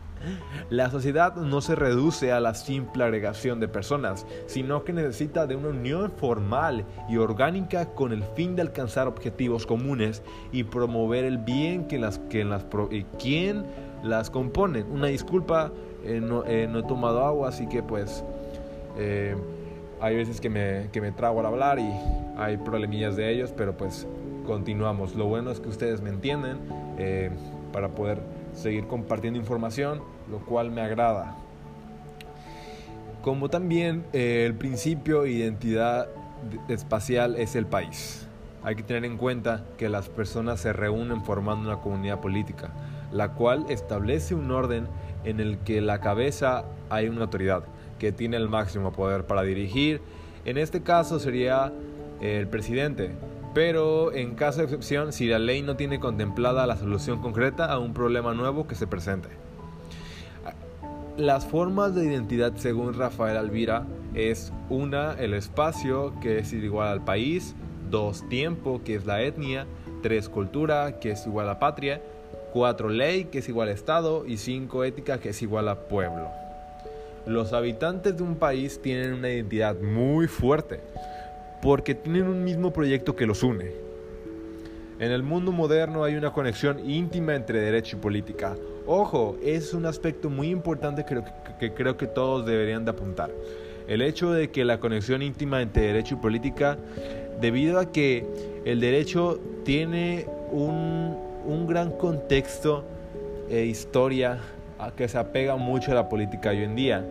La 0.71 0.91
sociedad 0.91 1.37
no 1.37 1.61
se 1.61 1.75
reduce 1.75 2.33
a 2.33 2.41
la 2.41 2.55
simple 2.55 3.05
agregación 3.05 3.61
de 3.61 3.69
personas, 3.69 4.27
sino 4.47 4.85
que 4.85 4.93
necesita 4.93 5.47
de 5.47 5.57
una 5.57 5.69
unión 5.69 6.13
formal 6.17 6.85
y 7.09 7.17
orgánica 7.17 7.87
con 7.95 8.13
el 8.13 8.23
fin 8.35 8.57
de 8.57 8.63
alcanzar 8.63 9.09
objetivos 9.09 9.67
comunes 9.67 10.23
y 10.53 10.65
promover 10.65 11.25
el 11.25 11.39
bien 11.39 11.87
que 11.87 11.99
las, 11.99 12.19
que 12.19 12.45
las, 12.45 12.67
quien 13.19 13.65
las 14.03 14.31
componen. 14.31 14.91
Una 14.91 15.09
disculpa, 15.09 15.73
eh, 16.05 16.21
no, 16.21 16.45
eh, 16.45 16.69
no, 16.71 16.81
he 16.81 16.83
tomado 16.83 17.25
agua, 17.25 17.49
así 17.49 17.67
que 17.69 17.83
pues 17.83 18.25
eh, 18.97 19.37
hay 20.01 20.17
veces 20.17 20.41
que 20.41 20.51
me, 20.51 20.91
que 20.93 21.01
me 21.01 21.13
trago 21.13 21.41
al 21.41 21.47
hablar 21.47 21.79
y 21.79 21.91
hay 22.37 22.57
problemillas 22.57 23.17
de 23.17 23.33
ellos, 23.33 23.53
pero 23.57 23.77
pues 23.77 24.07
continuamos. 24.47 25.15
Lo 25.15 25.27
bueno 25.27 25.51
es 25.51 25.61
que 25.61 25.69
ustedes 25.69 26.01
me 26.01 26.11
entienden 26.11 26.59
para 27.73 27.91
poder 27.91 28.19
seguir 28.59 28.87
compartiendo 28.87 29.39
información, 29.39 30.03
lo 30.31 30.39
cual 30.41 30.71
me 30.71 30.81
agrada. 30.81 31.37
Como 33.23 33.49
también 33.49 34.05
eh, 34.13 34.45
el 34.47 34.55
principio 34.55 35.23
de 35.23 35.31
identidad 35.31 36.09
espacial 36.69 37.37
es 37.37 37.57
el 37.57 37.67
país. 37.67 38.27
Hay 38.63 38.75
que 38.75 38.83
tener 38.83 39.05
en 39.05 39.17
cuenta 39.17 39.65
que 39.77 39.89
las 39.89 40.09
personas 40.09 40.61
se 40.61 40.73
reúnen 40.73 41.23
formando 41.25 41.69
una 41.71 41.81
comunidad 41.81 42.21
política, 42.21 42.71
la 43.13 43.33
cual 43.33 43.67
establece 43.69 44.35
un 44.35 44.51
orden 44.51 44.87
en 45.25 45.41
el 45.41 45.59
que 45.59 45.81
la 45.81 46.01
cabeza 46.01 46.65
hay 46.91 47.09
una 47.09 47.23
autoridad 47.23 47.65
que 47.99 48.13
tiene 48.13 48.37
el 48.37 48.49
máximo 48.49 48.93
poder 48.93 49.27
para 49.27 49.43
dirigir. 49.43 50.01
En 50.45 50.59
este 50.59 50.83
caso 50.83 51.19
sería 51.19 51.73
el 52.21 52.49
presidente, 52.49 53.13
pero 53.55 54.13
en 54.13 54.35
caso 54.35 54.59
de 54.59 54.65
excepción, 54.65 55.13
si 55.13 55.27
la 55.27 55.39
ley 55.39 55.63
no 55.63 55.77
tiene 55.77 56.01
contemplada 56.01 56.67
la 56.67 56.77
solución 56.77 57.21
concreta 57.21 57.67
a 57.67 57.79
un 57.79 57.95
problema 57.95 58.35
nuevo 58.35 58.67
que 58.67 58.75
se 58.75 58.87
presente. 58.87 59.29
Las 61.17 61.47
formas 61.47 61.95
de 61.95 62.05
identidad 62.05 62.53
según 62.57 62.95
Rafael 62.95 63.37
Alvira 63.37 63.85
es 64.15 64.53
una, 64.71 65.15
el 65.15 65.35
espacio, 65.35 66.15
que 66.21 66.39
es 66.39 66.53
igual 66.53 66.89
al 66.89 67.05
país, 67.05 67.57
dos, 67.91 68.29
tiempo, 68.29 68.83
que 68.85 68.95
es 68.95 69.07
la 69.07 69.23
etnia, 69.23 69.67
tres, 70.03 70.29
cultura, 70.29 71.01
que 71.01 71.13
es 71.13 71.27
igual 71.27 71.49
a 71.49 71.59
patria, 71.59 72.01
cuatro, 72.53 72.89
ley, 72.89 73.25
que 73.25 73.39
es 73.39 73.49
igual 73.49 73.69
a 73.69 73.73
Estado, 73.73 74.27
y 74.27 74.37
cinco, 74.37 74.85
ética, 74.85 75.19
que 75.19 75.31
es 75.31 75.43
igual 75.43 75.69
a 75.69 75.89
pueblo. 75.89 76.29
Los 77.27 77.53
habitantes 77.53 78.17
de 78.17 78.23
un 78.23 78.37
país 78.37 78.81
tienen 78.81 79.13
una 79.13 79.29
identidad 79.29 79.77
muy 79.81 80.29
fuerte 80.29 80.81
porque 81.63 81.95
tienen 81.95 82.29
un 82.29 82.45
mismo 82.45 82.73
proyecto 82.73 83.17
que 83.17 83.27
los 83.27 83.43
une. 83.43 83.73
En 85.01 85.13
el 85.13 85.23
mundo 85.23 85.53
moderno 85.53 86.03
hay 86.03 86.17
una 86.17 86.33
conexión 86.33 86.89
íntima 86.89 87.35
entre 87.35 87.61
derecho 87.61 87.97
y 87.97 88.01
política. 88.01 88.57
Ojo, 88.87 89.37
es 89.45 89.73
un 89.73 89.87
aspecto 89.87 90.29
muy 90.29 90.49
importante 90.49 91.05
que, 91.05 91.73
creo 91.73 91.97
que 91.97 92.07
todos 92.07 92.45
deberían 92.45 92.85
de 92.85 92.91
apuntar. 92.91 93.31
El 93.87 94.03
hecho 94.03 94.33
de 94.33 94.51
que 94.51 94.65
la 94.65 94.81
conexión 94.81 95.23
íntima 95.23 95.63
entre 95.63 95.83
derecho 95.83 96.17
y 96.17 96.19
política, 96.19 96.79
debido 97.41 97.79
a 97.79 97.93
que 97.93 98.27
el 98.65 98.81
derecho 98.81 99.41
tiene 99.65 100.27
un, 100.51 101.17
un 101.47 101.67
gran 101.67 101.93
contexto 101.93 102.85
e 103.49 103.65
historia 103.67 104.41
que 104.97 105.09
se 105.09 105.19
apega 105.19 105.57
mucho 105.57 105.93
a 105.93 105.95
la 105.95 106.09
política 106.09 106.51
hoy 106.51 106.65
en 106.65 106.77
día 106.77 107.05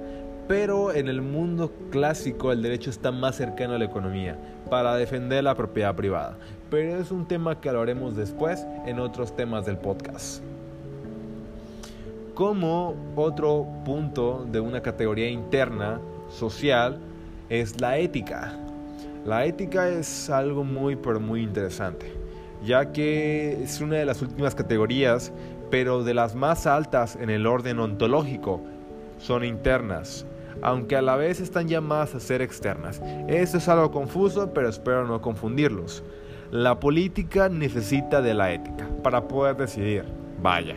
pero 0.48 0.94
en 0.94 1.10
el 1.10 1.22
mundo 1.22 1.72
clásico 1.92 2.51
el 2.51 2.62
derecho 2.62 2.89
está 2.89 3.12
más 3.12 3.36
cercano 3.36 3.74
a 3.74 3.77
la 3.77 3.86
economía 3.86 4.38
para 4.70 4.96
defender 4.96 5.44
la 5.44 5.56
propiedad 5.56 5.96
privada. 5.96 6.38
Pero 6.70 6.98
es 6.98 7.12
un 7.12 7.27
tema 7.27 7.60
que 7.60 7.70
hablaremos 7.70 8.16
después 8.16 8.66
en 8.86 9.00
otros 9.00 9.36
temas 9.36 9.66
del 9.66 9.77
podcast. 9.77 10.42
Como 12.34 12.96
otro 13.16 13.68
punto 13.84 14.46
de 14.50 14.60
una 14.60 14.82
categoría 14.82 15.30
interna 15.30 16.00
social 16.30 17.00
es 17.50 17.82
la 17.82 17.98
ética. 17.98 18.54
La 19.25 19.46
ética 19.46 19.89
es 19.89 20.30
algo 20.30 20.63
muy 20.63 20.96
pero 20.96 21.20
muy 21.20 21.42
interesante, 21.42 22.13
ya 22.63 22.94
que 22.94 23.63
es 23.63 23.82
una 23.82 23.98
de 23.98 24.06
las 24.06 24.22
últimas 24.22 24.56
categorías, 24.56 25.34
pero 25.70 26.04
de 26.04 26.13
las 26.13 26.36
más 26.36 26.66
altas 26.68 27.18
en 27.20 27.30
el 27.30 27.46
orden 27.46 27.80
ontológico, 27.80 28.62
son 29.18 29.44
internas 29.44 30.25
aunque 30.61 30.95
a 30.95 31.01
la 31.01 31.15
vez 31.15 31.39
están 31.39 31.67
llamadas 31.67 32.15
a 32.15 32.19
ser 32.19 32.41
externas. 32.41 33.01
Esto 33.27 33.57
es 33.57 33.67
algo 33.67 33.91
confuso, 33.91 34.53
pero 34.53 34.69
espero 34.69 35.07
no 35.07 35.21
confundirlos. 35.21 36.03
La 36.51 36.79
política 36.79 37.49
necesita 37.49 38.21
de 38.21 38.33
la 38.33 38.51
ética 38.51 38.87
para 39.03 39.27
poder 39.27 39.57
decidir. 39.57 40.05
Vaya. 40.41 40.75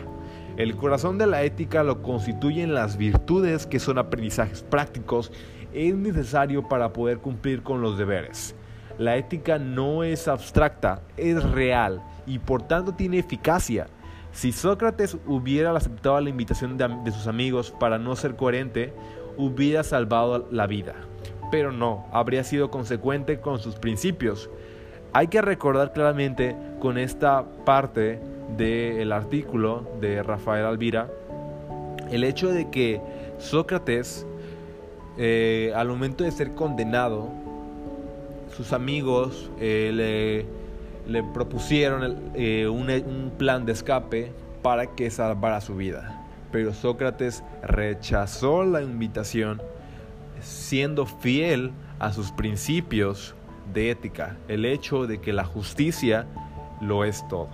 El 0.56 0.76
corazón 0.76 1.16
de 1.16 1.26
la 1.26 1.42
ética 1.42 1.82
lo 1.84 2.02
constituyen 2.02 2.75
las 2.75 2.96
virtudes 2.96 3.66
que 3.66 3.78
son 3.78 3.99
aprendizajes 3.99 4.62
prácticos 4.62 5.32
es 5.72 5.94
necesario 5.94 6.68
para 6.68 6.92
poder 6.92 7.18
cumplir 7.18 7.62
con 7.62 7.80
los 7.80 7.96
deberes. 7.96 8.54
La 8.99 9.16
ética 9.16 9.58
no 9.58 10.04
es 10.04 10.28
abstracta, 10.28 11.02
es 11.16 11.42
real 11.52 12.02
y 12.26 12.38
por 12.38 12.62
tanto 12.62 12.92
tiene 12.92 13.18
eficacia. 13.18 13.87
Si 14.32 14.52
Sócrates 14.52 15.16
hubiera 15.26 15.75
aceptado 15.75 16.20
la 16.20 16.30
invitación 16.30 16.76
de, 16.76 16.88
de 17.04 17.10
sus 17.10 17.26
amigos 17.26 17.75
para 17.80 17.99
no 17.99 18.14
ser 18.14 18.37
coherente, 18.37 18.92
hubiera 19.37 19.82
salvado 19.82 20.46
la 20.50 20.66
vida, 20.66 20.94
pero 21.50 21.72
no, 21.72 22.06
habría 22.12 22.44
sido 22.44 22.70
consecuente 22.70 23.40
con 23.40 23.58
sus 23.58 23.76
principios. 23.76 24.50
Hay 25.12 25.28
que 25.28 25.42
recordar 25.42 25.92
claramente 25.92 26.56
con 26.80 26.99
esta 26.99 27.44
parte 27.64 28.20
del 28.56 29.12
artículo 29.12 29.87
de 30.00 30.22
Rafael 30.22 30.64
Alvira 30.64 31.08
el 32.10 32.25
hecho 32.25 32.49
de 32.49 32.70
que 32.70 33.00
Sócrates, 33.38 34.26
eh, 35.16 35.72
al 35.75 35.88
momento 35.88 36.25
de 36.25 36.30
ser 36.30 36.54
condenado, 36.54 37.28
sus 38.56 38.72
amigos 38.72 39.50
eh, 39.60 40.46
le, 41.06 41.22
propusieron 41.34 42.32
eh, 42.34 42.68
un 42.68 43.32
plan 43.38 43.64
de 43.64 43.72
escape 43.72 44.32
para 44.62 44.87
que 44.87 45.10
salvara 45.10 45.60
su 45.60 45.76
vida 45.76 46.20
pero 46.52 46.73
Sócrates 46.73 47.42
rechazó 47.62 48.64
la 48.64 48.83
invitación 48.83 49.61
siendo 50.40 51.07
fiel 51.07 51.73
a 51.99 52.12
sus 52.12 52.33
principios 52.33 53.35
de 53.73 53.90
ética, 53.90 54.37
el 54.49 54.64
hecho 54.64 55.07
de 55.07 55.21
que 55.21 55.33
la 55.33 55.45
justicia 55.45 56.26
lo 56.80 57.04
es 57.04 57.26
todo. 57.28 57.49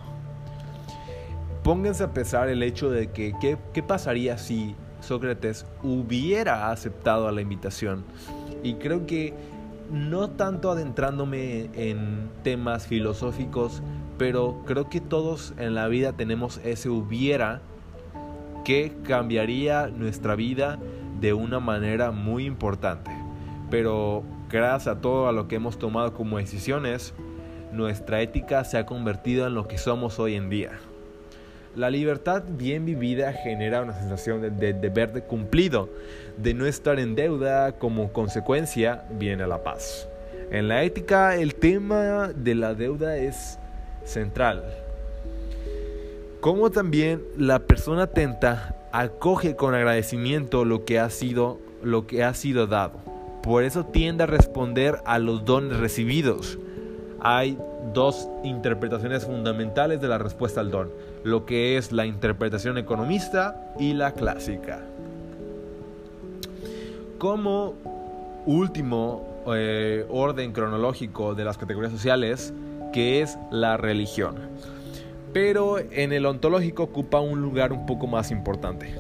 Pónganse 1.63 2.05
a 2.05 2.15
pesar 2.15 2.49
el 2.49 2.63
hecho 2.63 2.91
de 2.91 3.11
que 3.11 3.35
qué, 3.41 3.83
pasaría 3.83 4.39
si 4.39 4.77
Sócrates 5.01 5.67
hubiera 5.83 6.71
aceptado 6.71 7.31
la 7.33 7.41
invitación. 7.41 8.05
Y 8.63 8.75
creo 8.75 9.07
que 9.07 9.35
no 9.91 10.31
tanto 10.31 10.71
adentrándome 10.71 11.69
en 11.75 12.31
temas 12.43 12.87
filosóficos, 12.87 13.83
pero 14.17 14.63
creo 14.65 14.89
que 14.89 15.01
todos 15.01 15.55
en 15.59 15.75
la 15.75 15.89
vida 15.89 16.13
tenemos 16.13 16.61
ese 16.65 16.89
hubiera 16.89 17.61
que 18.67 18.91
cambiaría 19.05 19.87
nuestra 19.87 20.35
vida 20.35 20.81
de 21.21 21.33
una 21.33 21.61
manera 21.61 22.11
muy 22.11 22.47
importante. 22.47 23.13
Pero 23.71 24.25
gracias 24.51 24.97
a 24.97 25.01
todo 25.01 25.29
a 25.29 25.33
lo 25.33 25.47
que 25.47 25.55
hemos 25.55 25.79
tomado 25.79 26.15
como 26.15 26.39
decisiones, 26.39 27.15
nuestra 27.71 28.23
ética 28.23 28.65
se 28.65 28.77
ha 28.77 28.85
convertido 28.85 29.47
en 29.47 29.55
lo 29.55 29.69
que 29.69 29.79
somos 29.79 30.19
hoy 30.19 30.35
en 30.35 30.51
día. 30.51 30.73
La 31.77 31.91
libertad 31.91 32.43
bien 32.45 32.85
vivida 32.85 33.33
genera 33.33 33.83
una 33.83 33.93
sensación 33.93 34.59
de, 34.59 34.73
deber 34.73 35.13
de 35.13 35.23
cumplido, 35.23 35.89
de 36.37 36.53
no 36.53 36.67
estar 36.67 36.99
en 36.99 37.15
deuda, 37.15 37.71
como 37.79 38.13
consecuencia 38.13 39.05
viene 39.13 39.47
la 39.47 39.63
paz. 39.63 40.09
En 40.51 40.67
la 40.67 40.83
ética 40.83 41.37
el 41.37 41.55
tema 41.55 42.33
de 42.35 42.57
la 42.57 42.75
deuda 42.75 43.17
es 43.17 43.61
central, 44.03 44.65
como 46.47 46.71
también 46.71 47.25
la 47.37 47.59
persona 47.59 48.05
atenta 48.05 48.77
acoge 48.93 49.57
con 49.57 49.75
agradecimiento 49.75 50.65
lo 50.65 50.85
que 50.85 51.01
ha 51.01 51.11
sido 51.11 51.59
lo 51.83 52.07
que 52.07 52.23
ha 52.23 52.35
sido 52.35 52.69
dado. 52.69 53.01
Por 53.43 53.65
eso 53.65 53.85
tiende 53.87 54.23
a 54.23 54.27
responder 54.27 55.01
a 55.07 55.19
los 55.19 55.45
dones 55.45 55.77
recibidos. 55.79 56.57
Hay 57.19 57.59
dos 57.93 58.29
interpretaciones 58.45 59.25
fundamentales 59.25 60.01
de 60.01 60.07
la 60.07 60.19
respuesta 60.19 60.61
al 60.61 60.71
don, 60.71 60.93
lo 61.25 61.47
que 61.47 61.79
es 61.79 61.91
la 61.91 62.07
interpretación 62.07 62.79
economista 62.79 63.75
y 63.81 63.95
la 63.95 64.13
clásica. 64.13 64.83
Como 67.19 67.75
último 68.47 69.43
eh, 69.53 70.07
orden 70.09 70.53
cronológico 70.53 71.35
de 71.35 71.45
las 71.45 71.59
categorías 71.59 71.91
sociales, 71.91 72.55
que 72.93 73.21
es 73.21 73.37
la 73.51 73.77
religión 73.77 74.37
pero 75.37 75.79
en 75.79 76.15
el 76.15 76.25
ontológico 76.25 76.85
ocupa 76.85 77.21
un 77.21 77.43
lugar 77.43 77.71
un 77.71 77.85
poco 77.85 78.07
más 78.07 78.31
importante. 78.31 78.95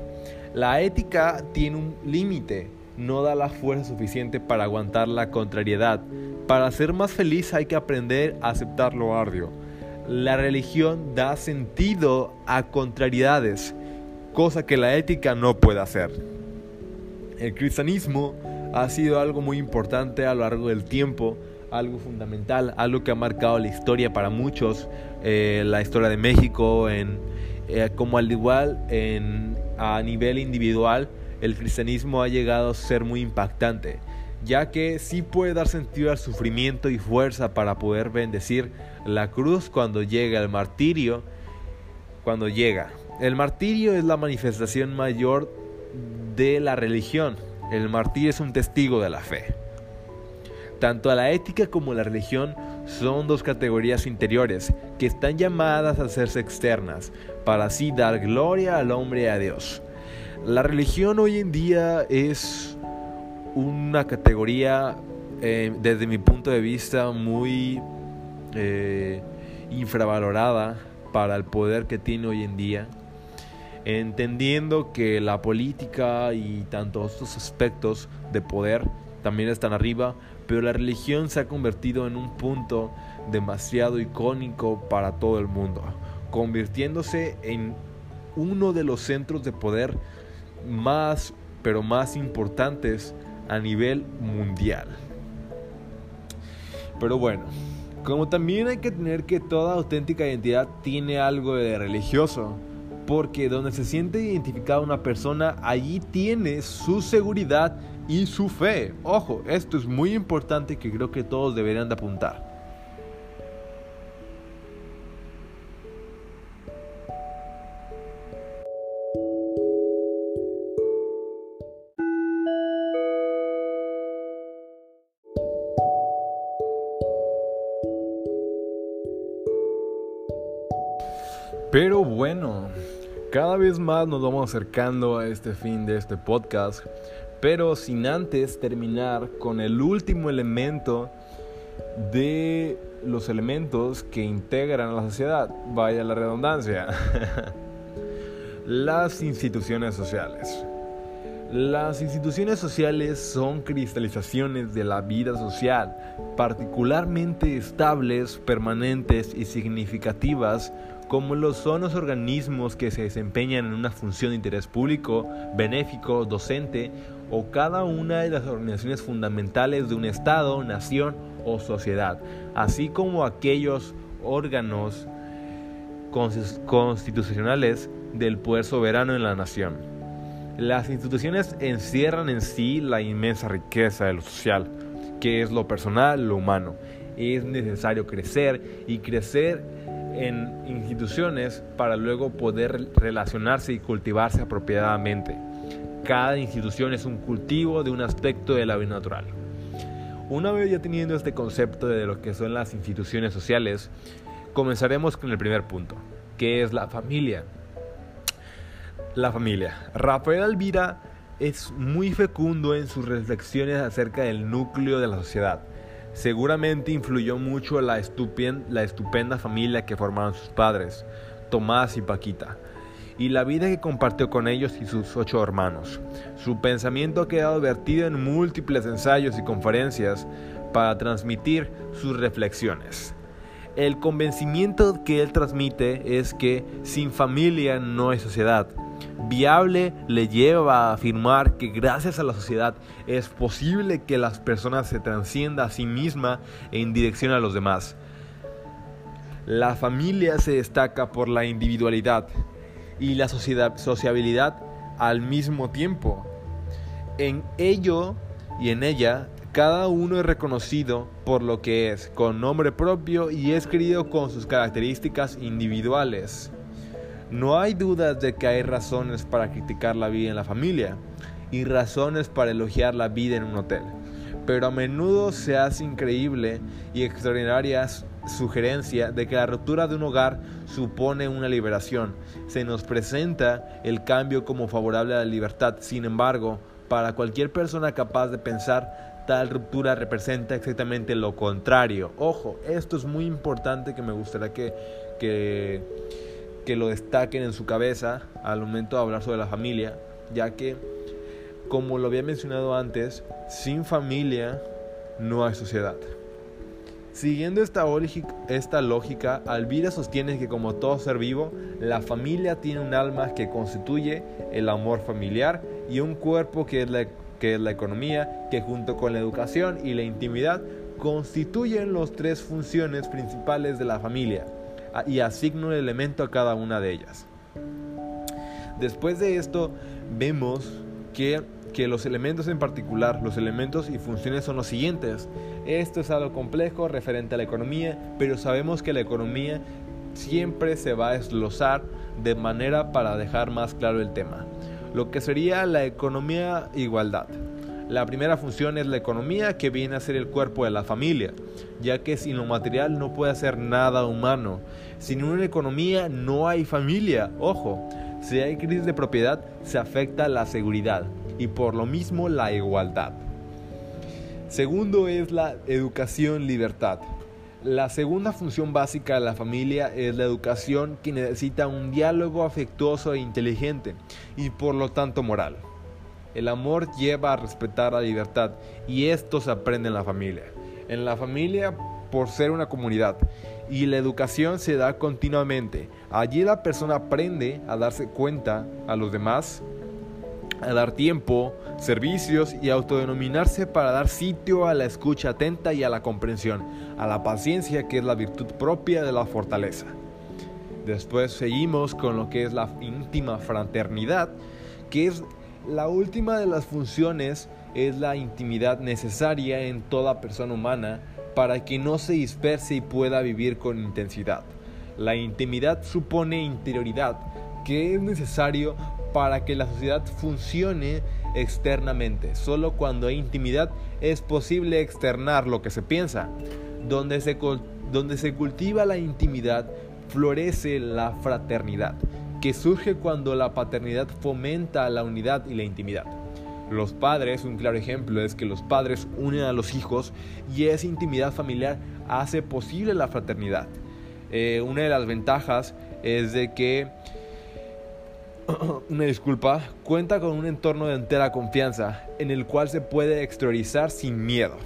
La 0.52 0.82
ética 0.82 1.42
tiene 1.54 1.78
un 1.78 1.94
límite 2.04 2.68
no 2.98 3.22
da 3.22 3.34
la 3.34 3.48
fuerza 3.48 3.84
suficiente 3.84 4.38
para 4.38 4.64
aguantar 4.64 5.08
la 5.08 5.30
contrariedad. 5.30 6.02
Para 6.46 6.70
ser 6.72 6.92
más 6.92 7.10
feliz 7.10 7.54
hay 7.54 7.64
que 7.64 7.74
aprender 7.74 8.36
a 8.42 8.50
aceptar 8.50 8.92
lo 8.92 9.16
arduo. 9.16 9.50
La 10.10 10.36
religión 10.36 11.14
da 11.14 11.38
sentido 11.38 12.34
a 12.44 12.64
contrariedades, 12.64 13.74
cosa 14.34 14.66
que 14.66 14.76
la 14.76 14.94
ética 14.94 15.34
no 15.34 15.56
puede 15.56 15.80
hacer. 15.80 16.10
El 17.38 17.54
cristianismo 17.54 18.34
ha 18.72 18.88
sido 18.88 19.20
algo 19.20 19.40
muy 19.40 19.58
importante 19.58 20.26
a 20.26 20.34
lo 20.34 20.40
largo 20.40 20.68
del 20.68 20.84
tiempo, 20.84 21.36
algo 21.70 21.98
fundamental, 21.98 22.74
algo 22.76 23.02
que 23.04 23.10
ha 23.10 23.14
marcado 23.14 23.58
la 23.58 23.68
historia 23.68 24.12
para 24.12 24.30
muchos, 24.30 24.88
eh, 25.22 25.62
la 25.66 25.82
historia 25.82 26.08
de 26.08 26.16
México, 26.16 26.88
en, 26.88 27.18
eh, 27.68 27.90
como 27.94 28.18
al 28.18 28.30
igual 28.30 28.84
en, 28.88 29.56
a 29.78 30.00
nivel 30.02 30.38
individual, 30.38 31.08
el 31.40 31.56
cristianismo 31.56 32.22
ha 32.22 32.28
llegado 32.28 32.70
a 32.70 32.74
ser 32.74 33.04
muy 33.04 33.20
impactante, 33.20 33.98
ya 34.44 34.70
que 34.70 34.98
sí 34.98 35.22
puede 35.22 35.54
dar 35.54 35.68
sentido 35.68 36.10
al 36.10 36.18
sufrimiento 36.18 36.88
y 36.88 36.98
fuerza 36.98 37.54
para 37.54 37.78
poder 37.78 38.10
bendecir 38.10 38.70
la 39.04 39.30
cruz 39.30 39.68
cuando 39.68 40.02
llega 40.02 40.40
el 40.40 40.48
martirio, 40.48 41.22
cuando 42.24 42.48
llega. 42.48 42.90
El 43.20 43.36
martirio 43.36 43.94
es 43.94 44.04
la 44.04 44.16
manifestación 44.16 44.94
mayor 44.94 45.50
de 46.36 46.60
la 46.60 46.76
religión. 46.76 47.36
El 47.70 47.88
martirio 47.88 48.30
es 48.30 48.40
un 48.40 48.52
testigo 48.52 49.00
de 49.00 49.10
la 49.10 49.20
fe. 49.20 49.54
Tanto 50.78 51.14
la 51.14 51.30
ética 51.30 51.66
como 51.66 51.94
la 51.94 52.02
religión 52.02 52.54
son 52.84 53.26
dos 53.26 53.42
categorías 53.42 54.06
interiores 54.06 54.72
que 54.98 55.06
están 55.06 55.38
llamadas 55.38 55.98
a 55.98 56.04
hacerse 56.04 56.40
externas, 56.40 57.12
para 57.44 57.64
así 57.64 57.92
dar 57.92 58.18
gloria 58.20 58.78
al 58.78 58.90
hombre 58.92 59.22
y 59.22 59.26
a 59.26 59.38
Dios. 59.38 59.82
La 60.44 60.62
religión 60.62 61.18
hoy 61.18 61.38
en 61.38 61.50
día 61.50 62.02
es 62.08 62.76
una 63.54 64.06
categoría, 64.06 64.96
eh, 65.40 65.72
desde 65.80 66.06
mi 66.06 66.18
punto 66.18 66.50
de 66.50 66.60
vista, 66.60 67.10
muy 67.10 67.80
eh, 68.54 69.22
infravalorada 69.70 70.76
para 71.12 71.34
el 71.36 71.44
poder 71.44 71.86
que 71.86 71.98
tiene 71.98 72.28
hoy 72.28 72.44
en 72.44 72.56
día, 72.56 72.86
entendiendo 73.86 74.92
que 74.92 75.20
la 75.20 75.40
política 75.42 76.34
y 76.34 76.66
tantos 76.68 77.12
estos 77.12 77.36
aspectos 77.36 78.08
de 78.32 78.42
poder 78.42 78.82
también 79.22 79.48
están 79.48 79.72
arriba, 79.72 80.16
pero 80.48 80.60
la 80.60 80.72
religión 80.72 81.30
se 81.30 81.38
ha 81.38 81.46
convertido 81.46 82.08
en 82.08 82.16
un 82.16 82.36
punto 82.36 82.90
demasiado 83.30 84.00
icónico 84.00 84.88
para 84.90 85.12
todo 85.12 85.38
el 85.38 85.46
mundo, 85.46 85.84
convirtiéndose 86.32 87.36
en 87.42 87.76
uno 88.34 88.72
de 88.72 88.82
los 88.82 89.00
centros 89.00 89.44
de 89.44 89.52
poder 89.52 89.96
más, 90.68 91.32
pero 91.62 91.84
más 91.84 92.16
importantes 92.16 93.14
a 93.48 93.60
nivel 93.60 94.04
mundial. 94.20 94.88
Pero 96.98 97.18
bueno, 97.18 97.44
como 98.04 98.28
también 98.28 98.66
hay 98.66 98.78
que 98.78 98.90
tener 98.90 99.24
que 99.24 99.38
toda 99.38 99.74
auténtica 99.74 100.26
identidad 100.26 100.66
tiene 100.82 101.20
algo 101.20 101.54
de 101.54 101.78
religioso, 101.78 102.56
porque 103.06 103.48
donde 103.48 103.72
se 103.72 103.84
siente 103.84 104.20
identificada 104.20 104.80
una 104.80 105.02
persona, 105.02 105.56
allí 105.62 106.00
tiene 106.00 106.60
su 106.62 107.00
seguridad 107.00 107.78
y 108.08 108.26
su 108.26 108.48
fe. 108.48 108.94
Ojo, 109.02 109.42
esto 109.46 109.76
es 109.76 109.86
muy 109.86 110.12
importante 110.14 110.76
que 110.76 110.90
creo 110.90 111.10
que 111.10 111.24
todos 111.24 111.54
deberían 111.54 111.88
de 111.88 111.94
apuntar. 111.94 112.56
Pero 131.76 132.02
bueno, 132.02 132.70
cada 133.30 133.56
vez 133.56 133.78
más 133.78 134.06
nos 134.06 134.22
vamos 134.22 134.50
acercando 134.50 135.18
a 135.18 135.26
este 135.26 135.52
fin 135.52 135.84
de 135.86 135.96
este 135.96 136.16
podcast, 136.16 136.84
pero 137.40 137.74
sin 137.76 138.06
antes 138.06 138.60
terminar 138.60 139.28
con 139.38 139.60
el 139.60 139.80
último 139.80 140.30
elemento 140.30 141.10
de 142.12 142.78
los 143.04 143.28
elementos 143.28 144.04
que 144.04 144.22
integran 144.22 144.90
a 144.90 144.92
la 144.92 145.02
sociedad, 145.02 145.50
vaya 145.74 146.04
la 146.04 146.14
redundancia, 146.14 146.86
las 148.66 149.22
instituciones 149.22 149.94
sociales. 149.94 150.64
Las 151.52 152.02
instituciones 152.02 152.58
sociales 152.58 153.20
son 153.20 153.62
cristalizaciones 153.62 154.74
de 154.74 154.82
la 154.82 155.00
vida 155.00 155.36
social, 155.36 155.96
particularmente 156.36 157.56
estables, 157.56 158.36
permanentes 158.44 159.32
y 159.32 159.44
significativas 159.44 160.72
como 161.08 161.34
lo 161.34 161.54
son 161.54 161.82
los 161.82 161.94
organismos 161.94 162.74
que 162.76 162.90
se 162.90 163.02
desempeñan 163.02 163.66
en 163.66 163.74
una 163.74 163.90
función 163.90 164.30
de 164.30 164.36
interés 164.36 164.66
público, 164.66 165.28
benéfico, 165.56 166.24
docente 166.24 166.90
o 167.30 167.50
cada 167.50 167.84
una 167.84 168.22
de 168.22 168.30
las 168.30 168.46
organizaciones 168.46 169.02
fundamentales 169.02 169.88
de 169.88 169.94
un 169.94 170.04
Estado, 170.04 170.62
nación 170.64 171.16
o 171.44 171.58
sociedad, 171.58 172.18
así 172.54 172.88
como 172.88 173.24
aquellos 173.24 173.94
órganos 174.22 175.06
constitucionales 176.66 177.90
del 178.14 178.38
poder 178.38 178.64
soberano 178.64 179.14
en 179.14 179.22
la 179.22 179.34
nación. 179.34 179.76
Las 180.56 180.88
instituciones 180.88 181.54
encierran 181.60 182.30
en 182.30 182.40
sí 182.40 182.80
la 182.80 183.02
inmensa 183.02 183.48
riqueza 183.48 184.06
de 184.06 184.14
lo 184.14 184.22
social, 184.22 184.66
que 185.20 185.42
es 185.42 185.50
lo 185.50 185.68
personal, 185.68 186.28
lo 186.28 186.36
humano. 186.36 186.74
Es 187.18 187.44
necesario 187.44 188.06
crecer 188.06 188.84
y 188.86 188.98
crecer 188.98 189.75
en 190.16 190.64
instituciones 190.66 191.62
para 191.76 191.96
luego 191.96 192.30
poder 192.30 192.88
relacionarse 192.94 193.72
y 193.72 193.78
cultivarse 193.78 194.42
apropiadamente. 194.42 195.36
Cada 196.04 196.38
institución 196.38 196.94
es 196.94 197.04
un 197.04 197.18
cultivo 197.18 197.82
de 197.82 197.90
un 197.90 198.00
aspecto 198.00 198.54
de 198.54 198.66
la 198.66 198.76
vida 198.76 198.90
natural. 198.90 199.24
Una 200.28 200.52
vez 200.52 200.70
ya 200.70 200.80
teniendo 200.80 201.14
este 201.14 201.34
concepto 201.34 201.86
de 201.86 202.06
lo 202.06 202.20
que 202.20 202.34
son 202.34 202.54
las 202.54 202.74
instituciones 202.74 203.32
sociales, 203.32 203.90
comenzaremos 204.52 205.16
con 205.16 205.30
el 205.30 205.38
primer 205.38 205.64
punto, 205.64 205.96
que 206.36 206.62
es 206.62 206.72
la 206.72 206.88
familia. 206.88 207.44
La 209.14 209.32
familia. 209.32 209.90
Rafael 209.94 210.42
Alvira 210.42 211.00
es 211.38 211.70
muy 211.72 212.12
fecundo 212.12 212.74
en 212.74 212.86
sus 212.88 213.06
reflexiones 213.06 213.80
acerca 213.80 214.22
del 214.22 214.50
núcleo 214.50 214.98
de 215.00 215.06
la 215.06 215.16
sociedad 215.16 215.60
Seguramente 216.16 216.92
influyó 216.92 217.36
mucho 217.36 217.82
la, 217.82 218.00
la 218.70 218.82
estupenda 218.82 219.36
familia 219.36 219.84
que 219.84 219.98
formaron 219.98 220.32
sus 220.32 220.48
padres, 220.48 221.04
Tomás 221.50 221.98
y 221.98 222.00
Paquita, 222.00 222.56
y 223.18 223.28
la 223.28 223.44
vida 223.44 223.66
que 223.66 223.80
compartió 223.80 224.30
con 224.30 224.48
ellos 224.48 224.78
y 224.80 224.86
sus 224.86 225.14
ocho 225.14 225.42
hermanos. 225.42 226.00
Su 226.42 226.62
pensamiento 226.62 227.20
ha 227.20 227.28
quedado 227.28 227.60
vertido 227.60 228.06
en 228.06 228.24
múltiples 228.24 228.86
ensayos 228.86 229.38
y 229.38 229.44
conferencias 229.44 230.26
para 230.72 230.96
transmitir 230.96 231.70
sus 231.92 232.18
reflexiones. 232.18 233.14
El 233.76 233.98
convencimiento 233.98 235.04
que 235.04 235.20
él 235.20 235.34
transmite 235.34 236.18
es 236.18 236.32
que 236.32 236.64
sin 236.82 237.12
familia 237.12 237.78
no 237.78 238.08
hay 238.08 238.20
sociedad 238.20 238.68
viable 239.28 239.92
le 240.08 240.28
lleva 240.28 240.90
a 240.90 240.94
afirmar 240.94 241.56
que 241.56 241.68
gracias 241.68 242.18
a 242.18 242.22
la 242.22 242.32
sociedad 242.32 242.74
es 243.06 243.28
posible 243.28 244.02
que 244.02 244.18
las 244.18 244.38
personas 244.38 244.88
se 244.88 245.00
transciendan 245.00 245.66
a 245.66 245.70
sí 245.70 245.86
misma 245.86 246.40
en 246.72 246.92
dirección 246.92 247.32
a 247.32 247.40
los 247.40 247.54
demás. 247.54 247.96
La 249.46 249.76
familia 249.76 250.38
se 250.38 250.52
destaca 250.52 251.12
por 251.12 251.28
la 251.28 251.44
individualidad 251.44 252.28
y 252.98 253.14
la 253.14 253.28
sociabilidad 253.28 254.56
al 254.98 255.20
mismo 255.20 255.70
tiempo. 255.70 256.26
En 257.18 257.44
ello 257.58 258.16
y 258.58 258.70
en 258.70 258.82
ella, 258.82 259.28
cada 259.52 259.88
uno 259.88 260.18
es 260.18 260.26
reconocido 260.26 261.08
por 261.24 261.42
lo 261.42 261.62
que 261.62 261.90
es, 261.92 262.08
con 262.14 262.40
nombre 262.40 262.72
propio 262.72 263.30
y 263.30 263.52
es 263.52 263.66
querido 263.66 264.10
con 264.10 264.30
sus 264.30 264.46
características 264.46 265.38
individuales. 265.40 266.50
No 267.30 267.58
hay 267.58 267.74
dudas 267.74 268.20
de 268.20 268.34
que 268.34 268.46
hay 268.46 268.62
razones 268.62 269.24
para 269.24 269.50
criticar 269.50 269.96
la 269.96 270.08
vida 270.08 270.30
en 270.30 270.36
la 270.36 270.44
familia 270.44 270.96
y 271.50 271.64
razones 271.64 272.28
para 272.28 272.52
elogiar 272.52 272.94
la 272.94 273.08
vida 273.08 273.36
en 273.36 273.44
un 273.44 273.56
hotel, 273.56 273.82
pero 274.46 274.68
a 274.68 274.70
menudo 274.70 275.32
se 275.32 275.56
hace 275.56 275.82
increíble 275.82 276.60
y 276.94 277.02
extraordinaria 277.02 277.88
sugerencia 278.28 279.10
de 279.10 279.26
que 279.26 279.36
la 279.36 279.46
ruptura 279.46 279.88
de 279.88 279.96
un 279.96 280.04
hogar 280.04 280.40
supone 280.66 281.26
una 281.28 281.48
liberación. 281.48 282.14
Se 282.46 282.64
nos 282.64 282.84
presenta 282.84 283.80
el 283.84 284.04
cambio 284.04 284.44
como 284.44 284.68
favorable 284.68 285.14
a 285.14 285.18
la 285.18 285.24
libertad, 285.24 285.76
sin 285.80 286.04
embargo, 286.04 286.60
para 286.88 287.14
cualquier 287.14 287.52
persona 287.52 287.92
capaz 287.92 288.28
de 288.28 288.38
pensar, 288.38 289.24
tal 289.26 289.50
ruptura 289.50 289.96
representa 289.96 290.54
exactamente 290.54 291.16
lo 291.16 291.34
contrario. 291.34 292.12
Ojo, 292.18 292.60
esto 292.68 292.96
es 292.96 293.04
muy 293.04 293.26
importante 293.26 293.94
que 293.94 294.02
me 294.02 294.12
gustaría 294.12 294.52
que, 294.52 294.72
que 295.18 295.82
que 296.66 296.76
lo 296.76 296.88
destaquen 296.88 297.44
en 297.44 297.52
su 297.54 297.64
cabeza 297.64 298.22
al 298.42 298.60
momento 298.60 298.96
de 298.96 299.02
hablar 299.02 299.22
sobre 299.22 299.38
la 299.38 299.46
familia, 299.46 299.96
ya 300.34 300.50
que 300.50 300.76
como 301.68 301.96
lo 301.96 302.08
había 302.08 302.22
mencionado 302.22 302.76
antes, 302.76 303.22
sin 303.48 303.84
familia 303.84 304.60
no 305.18 305.46
hay 305.46 305.54
sociedad. 305.54 305.96
Siguiendo 307.12 307.62
esta, 307.62 308.82
lógica, 308.82 309.42
Alvira 309.46 309.90
sostiene 309.90 310.38
que 310.38 310.48
como 310.48 310.74
todo 310.74 310.98
ser 310.98 311.16
vivo, 311.16 311.50
la 311.80 312.02
familia 312.02 312.56
tiene 312.56 312.80
un 312.80 312.92
alma 312.92 313.34
que 313.34 313.48
constituye 313.48 314.22
el 314.52 314.68
amor 314.68 315.00
familiar 315.00 315.62
y 315.88 316.00
un 316.00 316.14
cuerpo 316.14 316.66
que 316.66 316.82
es 316.82 316.90
la, 316.90 317.06
que 317.40 317.54
es 317.54 317.60
la 317.60 317.70
economía, 317.70 318.48
que 318.50 318.60
junto 318.60 318.96
con 318.96 319.14
la 319.14 319.18
educación 319.18 319.78
y 319.82 319.94
la 319.94 320.02
intimidad 320.02 320.60
constituyen 320.98 321.94
las 321.94 322.12
tres 322.12 322.42
funciones 322.42 323.08
principales 323.08 323.78
de 323.78 323.84
la 323.86 323.98
familia 323.98 324.44
y 325.06 325.20
asigna 325.20 325.66
un 325.66 325.72
elemento 325.72 326.22
a 326.22 326.30
cada 326.30 326.54
una 326.54 326.80
de 326.80 326.92
ellas. 326.92 327.26
Después 328.78 329.18
de 329.18 329.36
esto, 329.36 329.70
vemos 330.18 330.70
que 331.12 331.42
que 331.76 331.88
los 331.88 332.06
elementos 332.06 332.48
en 332.48 332.58
particular, 332.58 333.20
los 333.22 333.36
elementos 333.36 333.90
y 333.90 333.98
funciones 333.98 334.46
son 334.46 334.56
los 334.56 334.66
siguientes. 334.66 335.28
Esto 335.66 336.00
es 336.00 336.10
algo 336.10 336.32
complejo 336.32 336.88
referente 336.88 337.34
a 337.34 337.38
la 337.38 337.44
economía, 337.44 337.98
pero 338.18 338.38
sabemos 338.38 338.82
que 338.82 338.94
la 338.94 339.00
economía 339.00 339.60
siempre 340.14 340.78
se 340.78 340.94
va 340.94 341.10
a 341.10 341.16
esglosar 341.16 341.82
de 342.22 342.34
manera 342.34 342.92
para 342.92 343.18
dejar 343.18 343.50
más 343.50 343.74
claro 343.74 344.00
el 344.00 344.14
tema. 344.14 344.46
Lo 344.94 345.10
que 345.10 345.20
sería 345.20 345.66
la 345.66 345.84
economía 345.84 346.70
igualdad. 346.74 347.26
La 347.88 348.04
primera 348.04 348.36
función 348.36 348.78
es 348.78 348.86
la 348.86 348.96
economía 348.96 349.58
que 349.58 349.70
viene 349.70 349.94
a 349.94 350.00
ser 350.00 350.16
el 350.16 350.26
cuerpo 350.26 350.64
de 350.64 350.72
la 350.72 350.82
familia, 350.82 351.32
ya 351.80 352.02
que 352.02 352.16
sin 352.16 352.36
lo 352.36 352.44
material 352.44 352.98
no 352.98 353.14
puede 353.14 353.30
hacer 353.30 353.58
nada 353.58 354.04
humano. 354.06 354.60
Sin 354.98 355.22
una 355.22 355.44
economía 355.44 356.08
no 356.08 356.48
hay 356.48 356.64
familia, 356.64 357.30
ojo. 357.38 357.88
Si 358.22 358.40
hay 358.40 358.56
crisis 358.56 358.86
de 358.86 358.92
propiedad, 358.92 359.44
se 359.62 359.78
afecta 359.78 360.26
la 360.26 360.46
seguridad 360.46 361.04
y 361.38 361.46
por 361.46 361.76
lo 361.76 361.86
mismo 361.86 362.28
la 362.28 362.50
igualdad. 362.50 363.12
Segundo 364.48 365.06
es 365.06 365.30
la 365.30 365.54
educación 365.68 366.48
libertad. 366.48 366.98
La 367.62 367.88
segunda 367.88 368.32
función 368.32 368.72
básica 368.72 369.14
de 369.14 369.20
la 369.20 369.34
familia 369.34 369.94
es 369.94 370.16
la 370.16 370.24
educación 370.24 370.98
que 371.04 371.12
necesita 371.12 371.68
un 371.68 371.92
diálogo 371.92 372.42
afectuoso 372.42 373.14
e 373.14 373.18
inteligente 373.18 373.94
y 374.36 374.50
por 374.50 374.74
lo 374.74 374.88
tanto 374.88 375.22
moral. 375.22 375.56
El 376.36 376.48
amor 376.48 376.94
lleva 376.96 377.32
a 377.32 377.36
respetar 377.36 377.94
la 377.94 378.02
libertad 378.02 378.52
y 378.86 379.06
esto 379.06 379.40
se 379.40 379.50
aprende 379.50 379.88
en 379.88 379.94
la 379.94 380.04
familia. 380.04 380.44
En 380.86 381.06
la 381.06 381.16
familia 381.16 381.74
por 382.10 382.28
ser 382.28 382.50
una 382.50 382.68
comunidad 382.68 383.16
y 383.70 383.86
la 383.86 383.96
educación 383.96 384.58
se 384.58 384.76
da 384.76 384.98
continuamente. 384.98 385.88
Allí 386.10 386.42
la 386.44 386.62
persona 386.62 386.96
aprende 386.96 387.62
a 387.66 387.78
darse 387.78 388.08
cuenta 388.08 388.66
a 388.86 388.96
los 388.96 389.10
demás 389.10 389.62
a 390.60 390.72
dar 390.72 390.92
tiempo, 390.92 391.54
servicios 391.78 392.54
y 392.62 392.68
autodenominarse 392.68 393.66
para 393.66 393.90
dar 393.90 394.08
sitio 394.08 394.66
a 394.66 394.74
la 394.74 394.84
escucha 394.84 395.30
atenta 395.30 395.72
y 395.72 395.84
a 395.84 395.88
la 395.88 396.02
comprensión, 396.02 396.62
a 396.98 397.06
la 397.06 397.22
paciencia 397.22 397.88
que 397.88 397.98
es 397.98 398.04
la 398.04 398.14
virtud 398.14 398.46
propia 398.58 399.04
de 399.04 399.12
la 399.12 399.24
fortaleza. 399.24 399.86
Después 400.84 401.32
seguimos 401.32 401.94
con 401.94 402.16
lo 402.16 402.28
que 402.30 402.44
es 402.44 402.52
la 402.52 402.68
íntima 402.80 403.38
fraternidad, 403.38 404.28
que 404.90 405.06
es 405.06 405.22
la 405.68 405.88
última 405.88 406.38
de 406.38 406.46
las 406.46 406.64
funciones, 406.64 407.48
es 407.74 407.98
la 407.98 408.16
intimidad 408.16 408.80
necesaria 408.80 409.60
en 409.62 409.82
toda 409.82 410.20
persona 410.20 410.54
humana 410.54 411.00
para 411.34 411.64
que 411.64 411.78
no 411.78 411.98
se 411.98 412.14
disperse 412.14 412.76
y 412.76 412.80
pueda 412.80 413.20
vivir 413.20 413.58
con 413.58 413.78
intensidad. 413.78 414.44
La 414.96 415.14
intimidad 415.14 415.82
supone 415.82 416.42
interioridad, 416.42 417.18
que 417.66 417.94
es 417.94 418.00
necesario 418.00 418.76
para 419.12 419.44
que 419.44 419.56
la 419.56 419.66
sociedad 419.66 420.04
funcione 420.06 421.02
externamente. 421.34 422.34
Solo 422.34 422.72
cuando 422.72 423.08
hay 423.08 423.16
intimidad 423.16 423.70
es 424.00 424.22
posible 424.22 424.80
externar 424.80 425.46
lo 425.46 425.60
que 425.60 425.70
se 425.70 425.82
piensa. 425.82 426.30
Donde 426.88 427.20
se, 427.20 427.36
donde 427.92 428.16
se 428.16 428.32
cultiva 428.32 428.86
la 428.86 428.96
intimidad, 428.96 429.68
florece 430.08 430.78
la 430.78 431.12
fraternidad, 431.20 431.94
que 432.40 432.52
surge 432.54 432.94
cuando 432.94 433.34
la 433.34 433.54
paternidad 433.54 434.08
fomenta 434.20 434.88
la 434.90 435.04
unidad 435.04 435.46
y 435.46 435.54
la 435.54 435.62
intimidad. 435.62 436.04
Los 436.70 436.92
padres, 436.92 437.44
un 437.44 437.56
claro 437.56 437.76
ejemplo 437.76 438.20
es 438.20 438.34
que 438.34 438.44
los 438.44 438.62
padres 438.62 439.06
unen 439.18 439.42
a 439.42 439.52
los 439.52 439.74
hijos 439.74 440.12
y 440.54 440.64
esa 440.64 440.86
intimidad 440.86 441.32
familiar 441.32 441.78
hace 442.08 442.42
posible 442.42 442.92
la 442.94 443.08
fraternidad. 443.08 443.68
Eh, 444.32 444.60
una 444.66 444.82
de 444.82 444.88
las 444.88 445.06
ventajas 445.06 445.74
es 446.02 446.32
de 446.32 446.52
que 446.54 446.88
una 448.90 449.04
disculpa, 449.04 449.62
cuenta 449.84 450.20
con 450.20 450.30
un 450.30 450.46
entorno 450.46 450.86
de 450.86 450.94
entera 450.94 451.32
confianza 451.32 452.04
en 452.18 452.30
el 452.30 452.46
cual 452.46 452.68
se 452.68 452.80
puede 452.80 453.22
exteriorizar 453.22 453.90
sin 453.90 454.24
miedo. 454.24 454.56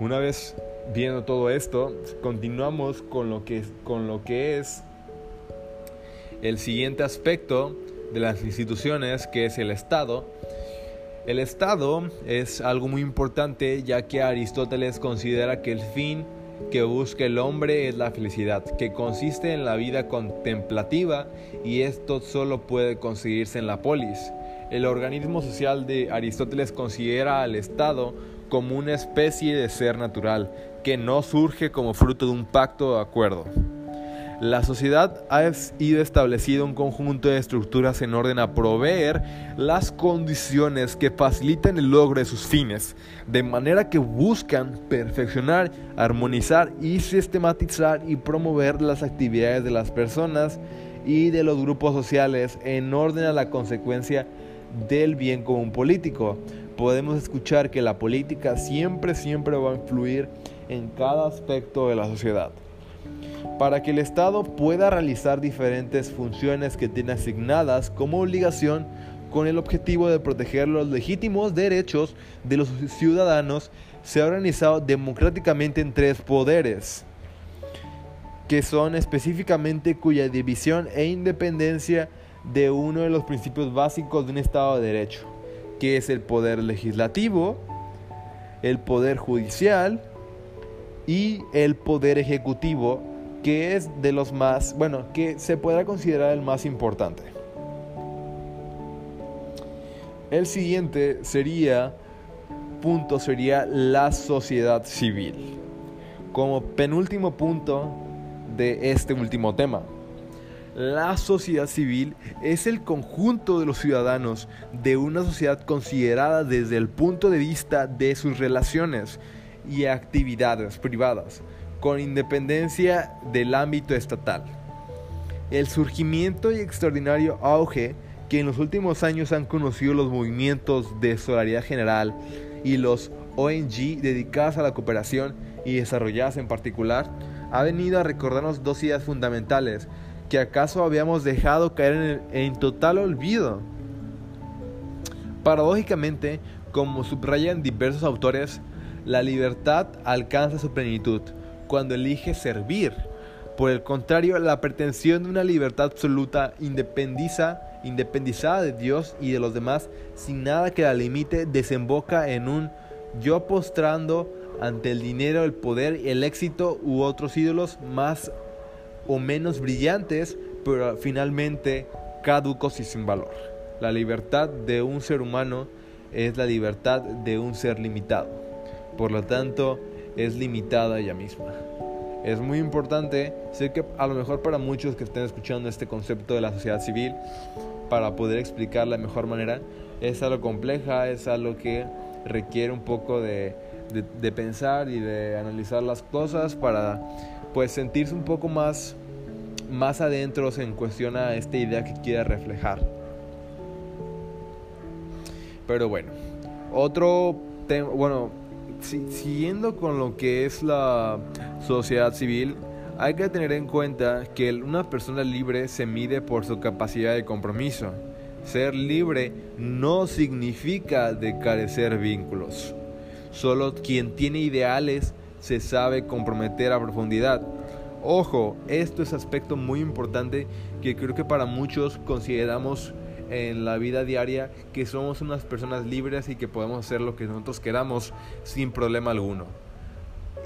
Una 0.00 0.18
vez 0.18 0.56
viendo 0.94 1.24
todo 1.24 1.50
esto, 1.50 1.92
continuamos 2.22 3.02
con 3.02 3.30
lo 3.30 3.44
que, 3.44 3.62
con 3.84 4.08
lo 4.08 4.24
que 4.24 4.58
es 4.58 4.82
el 6.42 6.58
siguiente 6.58 7.04
aspecto 7.04 7.76
de 8.12 8.20
las 8.20 8.42
instituciones, 8.42 9.26
que 9.28 9.46
es 9.46 9.58
el 9.58 9.70
Estado. 9.70 10.26
El 11.26 11.38
Estado 11.38 12.10
es 12.26 12.60
algo 12.60 12.88
muy 12.88 13.00
importante 13.00 13.82
ya 13.84 14.02
que 14.02 14.22
Aristóteles 14.22 14.98
considera 14.98 15.62
que 15.62 15.70
el 15.72 15.80
fin 15.80 16.26
que 16.70 16.82
busca 16.82 17.24
el 17.24 17.38
hombre 17.38 17.88
es 17.88 17.96
la 17.96 18.10
felicidad, 18.10 18.64
que 18.76 18.92
consiste 18.92 19.52
en 19.52 19.64
la 19.64 19.76
vida 19.76 20.08
contemplativa 20.08 21.28
y 21.64 21.82
esto 21.82 22.20
solo 22.20 22.66
puede 22.66 22.96
conseguirse 22.96 23.58
en 23.58 23.66
la 23.68 23.80
polis. 23.80 24.18
El 24.70 24.86
organismo 24.86 25.42
social 25.42 25.86
de 25.86 26.10
Aristóteles 26.10 26.72
considera 26.72 27.42
al 27.42 27.54
Estado 27.54 28.14
como 28.48 28.76
una 28.76 28.94
especie 28.94 29.54
de 29.54 29.68
ser 29.68 29.96
natural, 29.96 30.50
que 30.82 30.96
no 30.96 31.22
surge 31.22 31.70
como 31.70 31.94
fruto 31.94 32.26
de 32.26 32.32
un 32.32 32.46
pacto 32.46 32.94
o 32.94 32.98
acuerdo. 32.98 33.44
La 34.42 34.64
sociedad 34.64 35.24
ha 35.30 35.48
ido 35.78 36.02
establecido 36.02 36.64
un 36.64 36.74
conjunto 36.74 37.28
de 37.28 37.38
estructuras 37.38 38.02
en 38.02 38.12
orden 38.12 38.40
a 38.40 38.54
proveer 38.54 39.22
las 39.56 39.92
condiciones 39.92 40.96
que 40.96 41.12
facilitan 41.12 41.78
el 41.78 41.92
logro 41.92 42.18
de 42.18 42.24
sus 42.24 42.44
fines, 42.44 42.96
de 43.28 43.44
manera 43.44 43.88
que 43.88 43.98
buscan 43.98 44.80
perfeccionar, 44.88 45.70
armonizar 45.96 46.72
y 46.80 46.98
sistematizar 46.98 48.02
y 48.04 48.16
promover 48.16 48.82
las 48.82 49.04
actividades 49.04 49.62
de 49.62 49.70
las 49.70 49.92
personas 49.92 50.58
y 51.06 51.30
de 51.30 51.44
los 51.44 51.60
grupos 51.60 51.94
sociales 51.94 52.58
en 52.64 52.92
orden 52.92 53.26
a 53.26 53.32
la 53.32 53.48
consecuencia 53.48 54.26
del 54.88 55.14
bien 55.14 55.44
común 55.44 55.70
político. 55.70 56.36
Podemos 56.76 57.16
escuchar 57.16 57.70
que 57.70 57.80
la 57.80 58.00
política 58.00 58.56
siempre, 58.56 59.14
siempre 59.14 59.56
va 59.56 59.70
a 59.70 59.76
influir 59.76 60.28
en 60.68 60.88
cada 60.88 61.28
aspecto 61.28 61.88
de 61.88 61.94
la 61.94 62.06
sociedad 62.06 62.50
para 63.58 63.82
que 63.82 63.92
el 63.92 63.98
Estado 63.98 64.42
pueda 64.42 64.90
realizar 64.90 65.40
diferentes 65.40 66.10
funciones 66.10 66.76
que 66.76 66.88
tiene 66.88 67.12
asignadas 67.12 67.90
como 67.90 68.20
obligación 68.20 68.86
con 69.30 69.46
el 69.46 69.58
objetivo 69.58 70.08
de 70.08 70.20
proteger 70.20 70.68
los 70.68 70.88
legítimos 70.88 71.54
derechos 71.54 72.14
de 72.44 72.58
los 72.58 72.68
ciudadanos, 72.98 73.70
se 74.02 74.20
ha 74.20 74.26
organizado 74.26 74.80
democráticamente 74.80 75.80
en 75.80 75.92
tres 75.92 76.20
poderes, 76.20 77.04
que 78.48 78.62
son 78.62 78.94
específicamente 78.94 79.96
cuya 79.96 80.28
división 80.28 80.88
e 80.94 81.06
independencia 81.06 82.08
de 82.52 82.70
uno 82.70 83.00
de 83.00 83.10
los 83.10 83.24
principios 83.24 83.72
básicos 83.72 84.26
de 84.26 84.32
un 84.32 84.38
Estado 84.38 84.80
de 84.80 84.86
Derecho, 84.86 85.26
que 85.80 85.96
es 85.96 86.10
el 86.10 86.20
poder 86.20 86.58
legislativo, 86.58 87.58
el 88.62 88.78
poder 88.78 89.16
judicial 89.16 90.02
y 91.06 91.42
el 91.52 91.74
poder 91.74 92.18
ejecutivo 92.18 93.02
que 93.42 93.76
es 93.76 93.90
de 94.00 94.12
los 94.12 94.32
más, 94.32 94.76
bueno, 94.78 95.12
que 95.12 95.38
se 95.38 95.56
podrá 95.56 95.84
considerar 95.84 96.32
el 96.32 96.42
más 96.42 96.64
importante. 96.64 97.22
El 100.30 100.46
siguiente 100.46 101.18
sería, 101.22 101.94
punto, 102.80 103.18
sería 103.18 103.66
la 103.66 104.12
sociedad 104.12 104.84
civil. 104.84 105.58
Como 106.32 106.62
penúltimo 106.62 107.36
punto 107.36 107.90
de 108.56 108.92
este 108.92 109.12
último 109.12 109.54
tema. 109.54 109.82
La 110.74 111.18
sociedad 111.18 111.66
civil 111.66 112.14
es 112.42 112.66
el 112.66 112.82
conjunto 112.82 113.60
de 113.60 113.66
los 113.66 113.76
ciudadanos 113.78 114.48
de 114.72 114.96
una 114.96 115.22
sociedad 115.22 115.60
considerada 115.60 116.44
desde 116.44 116.78
el 116.78 116.88
punto 116.88 117.28
de 117.28 117.36
vista 117.36 117.86
de 117.86 118.14
sus 118.14 118.38
relaciones 118.38 119.20
y 119.68 119.86
actividades 119.86 120.78
privadas 120.78 121.42
con 121.80 121.98
independencia 121.98 123.12
del 123.32 123.54
ámbito 123.54 123.94
estatal. 123.94 124.44
El 125.50 125.66
surgimiento 125.66 126.52
y 126.52 126.60
extraordinario 126.60 127.38
auge 127.42 127.96
que 128.28 128.40
en 128.40 128.46
los 128.46 128.58
últimos 128.58 129.02
años 129.02 129.32
han 129.32 129.44
conocido 129.44 129.92
los 129.92 130.10
movimientos 130.10 131.00
de 131.00 131.18
solidaridad 131.18 131.64
general 131.64 132.14
y 132.64 132.76
los 132.76 133.10
ONG 133.36 134.00
dedicadas 134.00 134.56
a 134.56 134.62
la 134.62 134.72
cooperación 134.72 135.34
y 135.64 135.74
desarrolladas 135.74 136.36
en 136.36 136.48
particular, 136.48 137.10
ha 137.50 137.62
venido 137.62 137.98
a 137.98 138.02
recordarnos 138.02 138.62
dos 138.62 138.82
ideas 138.82 139.02
fundamentales 139.02 139.88
que 140.28 140.38
acaso 140.38 140.84
habíamos 140.84 141.24
dejado 141.24 141.74
caer 141.74 142.22
en, 142.32 142.44
en 142.44 142.56
total 142.58 142.98
olvido. 142.98 143.60
Paradójicamente, 145.44 146.40
como 146.70 147.04
subrayan 147.04 147.62
diversos 147.62 148.02
autores, 148.04 148.62
la 149.04 149.22
libertad 149.22 149.88
alcanza 150.04 150.58
su 150.58 150.72
plenitud 150.72 151.22
cuando 151.66 151.94
elige 151.94 152.34
servir. 152.34 152.92
Por 153.56 153.70
el 153.70 153.82
contrario, 153.82 154.38
la 154.38 154.60
pretensión 154.60 155.24
de 155.24 155.30
una 155.30 155.44
libertad 155.44 155.86
absoluta 155.86 156.54
independiza, 156.60 157.60
independizada 157.84 158.62
de 158.62 158.72
Dios 158.72 159.16
y 159.20 159.32
de 159.32 159.40
los 159.40 159.54
demás, 159.54 159.88
sin 160.14 160.44
nada 160.44 160.70
que 160.70 160.82
la 160.82 160.94
limite, 160.94 161.46
desemboca 161.46 162.30
en 162.30 162.48
un 162.48 162.70
yo 163.20 163.46
postrando 163.46 164.32
ante 164.60 164.92
el 164.92 165.02
dinero, 165.02 165.44
el 165.44 165.52
poder, 165.52 166.00
el 166.04 166.24
éxito 166.24 166.78
u 166.82 167.02
otros 167.02 167.36
ídolos 167.36 167.78
más 167.82 168.30
o 169.06 169.18
menos 169.18 169.60
brillantes, 169.60 170.38
pero 170.64 170.96
finalmente 170.96 171.86
caducos 172.22 172.80
y 172.80 172.84
sin 172.84 173.04
valor. 173.04 173.32
La 173.80 173.90
libertad 173.90 174.48
de 174.48 174.82
un 174.82 175.00
ser 175.00 175.20
humano 175.20 175.66
es 176.12 176.36
la 176.36 176.46
libertad 176.46 177.00
de 177.00 177.38
un 177.38 177.54
ser 177.54 177.78
limitado. 177.78 178.51
Por 178.96 179.10
lo 179.10 179.22
tanto, 179.22 179.78
es 180.16 180.34
limitada 180.34 180.98
ella 180.98 181.14
misma. 181.14 181.52
Es 182.24 182.40
muy 182.40 182.58
importante, 182.58 183.34
sé 183.52 183.72
que 183.72 183.84
a 183.98 184.06
lo 184.06 184.14
mejor 184.14 184.42
para 184.42 184.58
muchos 184.58 184.94
que 184.94 185.04
estén 185.04 185.24
escuchando 185.24 185.68
este 185.68 185.86
concepto 185.86 186.34
de 186.34 186.40
la 186.40 186.52
sociedad 186.52 186.80
civil, 186.80 187.14
para 187.88 188.14
poder 188.14 188.38
explicar 188.38 188.86
la 188.86 188.96
mejor 188.96 189.26
manera, 189.26 189.60
es 190.00 190.22
algo 190.22 190.40
compleja, 190.40 191.08
es 191.08 191.26
algo 191.26 191.56
que 191.56 191.84
requiere 192.24 192.72
un 192.72 192.80
poco 192.80 193.20
de, 193.20 193.54
de, 193.92 194.32
pensar 194.32 194.88
y 194.88 195.00
de 195.00 195.36
analizar 195.36 195.82
las 195.82 196.02
cosas 196.02 196.54
para 196.54 197.00
pues 197.52 197.72
sentirse 197.72 198.14
un 198.14 198.22
poco 198.22 198.48
más, 198.48 198.94
más 199.70 200.00
adentro 200.00 200.48
en 200.56 200.72
cuestión 200.72 201.16
a 201.16 201.34
esta 201.34 201.56
idea 201.56 201.84
que 201.84 201.92
quiere 202.02 202.24
reflejar. 202.24 202.80
Pero 205.66 205.88
bueno, 205.88 206.12
otro 206.72 207.36
tema, 207.66 207.88
bueno, 207.88 208.30
siguiendo 208.80 209.76
con 209.76 209.98
lo 209.98 210.16
que 210.16 210.44
es 210.44 210.62
la 210.62 211.18
sociedad 211.66 212.12
civil, 212.14 212.56
hay 212.98 213.14
que 213.14 213.28
tener 213.28 213.52
en 213.52 213.66
cuenta 213.66 214.24
que 214.34 214.52
una 214.52 214.88
persona 214.88 215.24
libre 215.24 215.68
se 215.68 215.86
mide 215.86 216.20
por 216.20 216.44
su 216.44 216.60
capacidad 216.60 217.14
de 217.14 217.24
compromiso. 217.24 217.92
Ser 218.44 218.74
libre 218.74 219.32
no 219.56 220.06
significa 220.06 221.12
de 221.12 221.38
carecer 221.38 221.98
vínculos. 221.98 222.74
Solo 223.30 223.74
quien 223.74 224.14
tiene 224.14 224.40
ideales 224.40 225.14
se 225.40 225.58
sabe 225.60 226.06
comprometer 226.06 226.72
a 226.72 226.80
profundidad. 226.80 227.42
Ojo, 228.02 228.56
esto 228.68 229.02
es 229.02 229.12
aspecto 229.12 229.56
muy 229.56 229.80
importante 229.80 230.46
que 230.82 230.96
creo 230.96 231.14
que 231.14 231.24
para 231.24 231.46
muchos 231.46 231.98
consideramos 232.04 232.92
en 233.32 233.64
la 233.64 233.78
vida 233.78 234.04
diaria 234.04 234.50
que 234.72 234.84
somos 234.84 235.22
unas 235.22 235.42
personas 235.44 235.86
libres 235.86 236.28
y 236.28 236.36
que 236.36 236.48
podemos 236.48 236.84
hacer 236.84 237.00
lo 237.00 237.16
que 237.16 237.24
nosotros 237.24 237.60
queramos 237.60 238.12
sin 238.44 238.72
problema 238.72 239.10
alguno. 239.10 239.46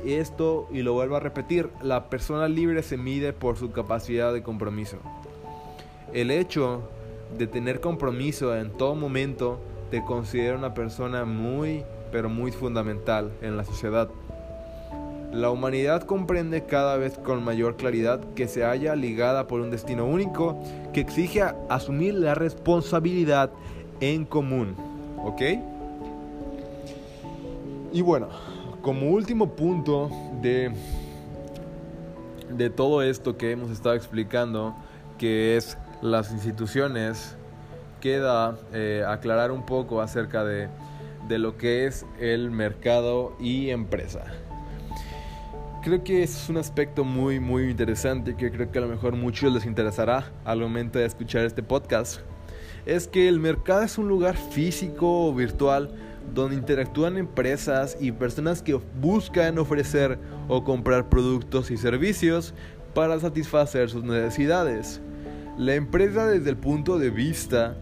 Esto, 0.05 0.68
y 0.72 0.83
lo 0.83 0.92
vuelvo 0.92 1.16
a 1.16 1.20
repetir, 1.20 1.68
la 1.83 2.09
persona 2.09 2.49
libre 2.49 2.83
se 2.83 2.96
mide 2.96 3.33
por 3.33 3.57
su 3.57 3.72
capacidad 3.72 4.33
de 4.33 4.42
compromiso. 4.42 4.99
El 6.12 6.31
hecho 6.31 6.83
de 7.37 7.49
tener 7.49 7.81
compromiso 7.81 8.57
en 8.57 8.70
todo 8.70 8.94
momento 8.94 9.59
te 9.90 10.05
considera 10.05 10.57
una 10.57 10.75
persona 10.75 11.25
muy, 11.25 11.83
pero 12.12 12.29
muy 12.29 12.53
fundamental 12.53 13.33
en 13.42 13.57
la 13.57 13.64
sociedad. 13.64 14.09
La 15.32 15.50
humanidad 15.50 16.02
comprende 16.02 16.64
cada 16.64 16.96
vez 16.96 17.18
con 17.18 17.44
mayor 17.44 17.76
claridad 17.76 18.20
que 18.34 18.48
se 18.48 18.62
halla 18.62 18.94
ligada 18.94 19.46
por 19.46 19.60
un 19.60 19.70
destino 19.70 20.06
único 20.06 20.62
que 20.92 21.00
exige 21.00 21.42
asumir 21.68 22.14
la 22.14 22.34
responsabilidad 22.34 23.50
en 24.00 24.24
común. 24.24 24.76
¿Ok? 25.24 25.42
Y 27.92 28.02
bueno, 28.02 28.28
como 28.82 29.10
último 29.10 29.56
punto 29.56 30.10
de, 30.40 30.72
de 32.50 32.70
todo 32.70 33.02
esto 33.02 33.36
que 33.36 33.50
hemos 33.50 33.70
estado 33.70 33.94
explicando, 33.94 34.74
que 35.18 35.56
es 35.56 35.76
las 36.02 36.30
instituciones, 36.30 37.36
queda 38.00 38.56
eh, 38.72 39.04
aclarar 39.06 39.50
un 39.50 39.64
poco 39.66 40.00
acerca 40.00 40.44
de, 40.44 40.68
de 41.28 41.38
lo 41.38 41.56
que 41.56 41.86
es 41.86 42.06
el 42.20 42.50
mercado 42.50 43.34
y 43.40 43.70
empresa. 43.70 44.24
Creo 45.87 46.03
que 46.03 46.25
es 46.25 46.49
un 46.49 46.57
aspecto 46.57 47.05
muy 47.05 47.38
muy 47.38 47.70
interesante 47.70 48.35
que 48.35 48.51
creo 48.51 48.72
que 48.72 48.79
a 48.79 48.81
lo 48.81 48.88
mejor 48.88 49.14
muchos 49.14 49.53
les 49.53 49.64
interesará 49.64 50.33
al 50.44 50.59
momento 50.59 50.99
de 50.99 51.07
escuchar 51.07 51.44
este 51.44 51.62
podcast. 51.62 52.22
Es 52.87 53.07
que 53.07 53.29
el 53.29 53.38
mercado 53.38 53.83
es 53.83 53.96
un 53.96 54.09
lugar 54.09 54.37
físico 54.37 55.29
o 55.29 55.33
virtual 55.33 55.94
donde 56.35 56.57
interactúan 56.57 57.18
empresas 57.18 57.96
y 58.01 58.11
personas 58.11 58.62
que 58.62 58.75
buscan 59.01 59.61
ofrecer 59.61 60.18
o 60.49 60.64
comprar 60.64 61.09
productos 61.09 61.70
y 61.70 61.77
servicios 61.77 62.53
para 62.92 63.20
satisfacer 63.20 63.88
sus 63.88 64.03
necesidades. 64.03 65.01
La 65.57 65.77
empresa 65.77 66.27
desde 66.27 66.51
el 66.51 66.57
punto 66.57 66.99
de 66.99 67.11
vista 67.11 67.77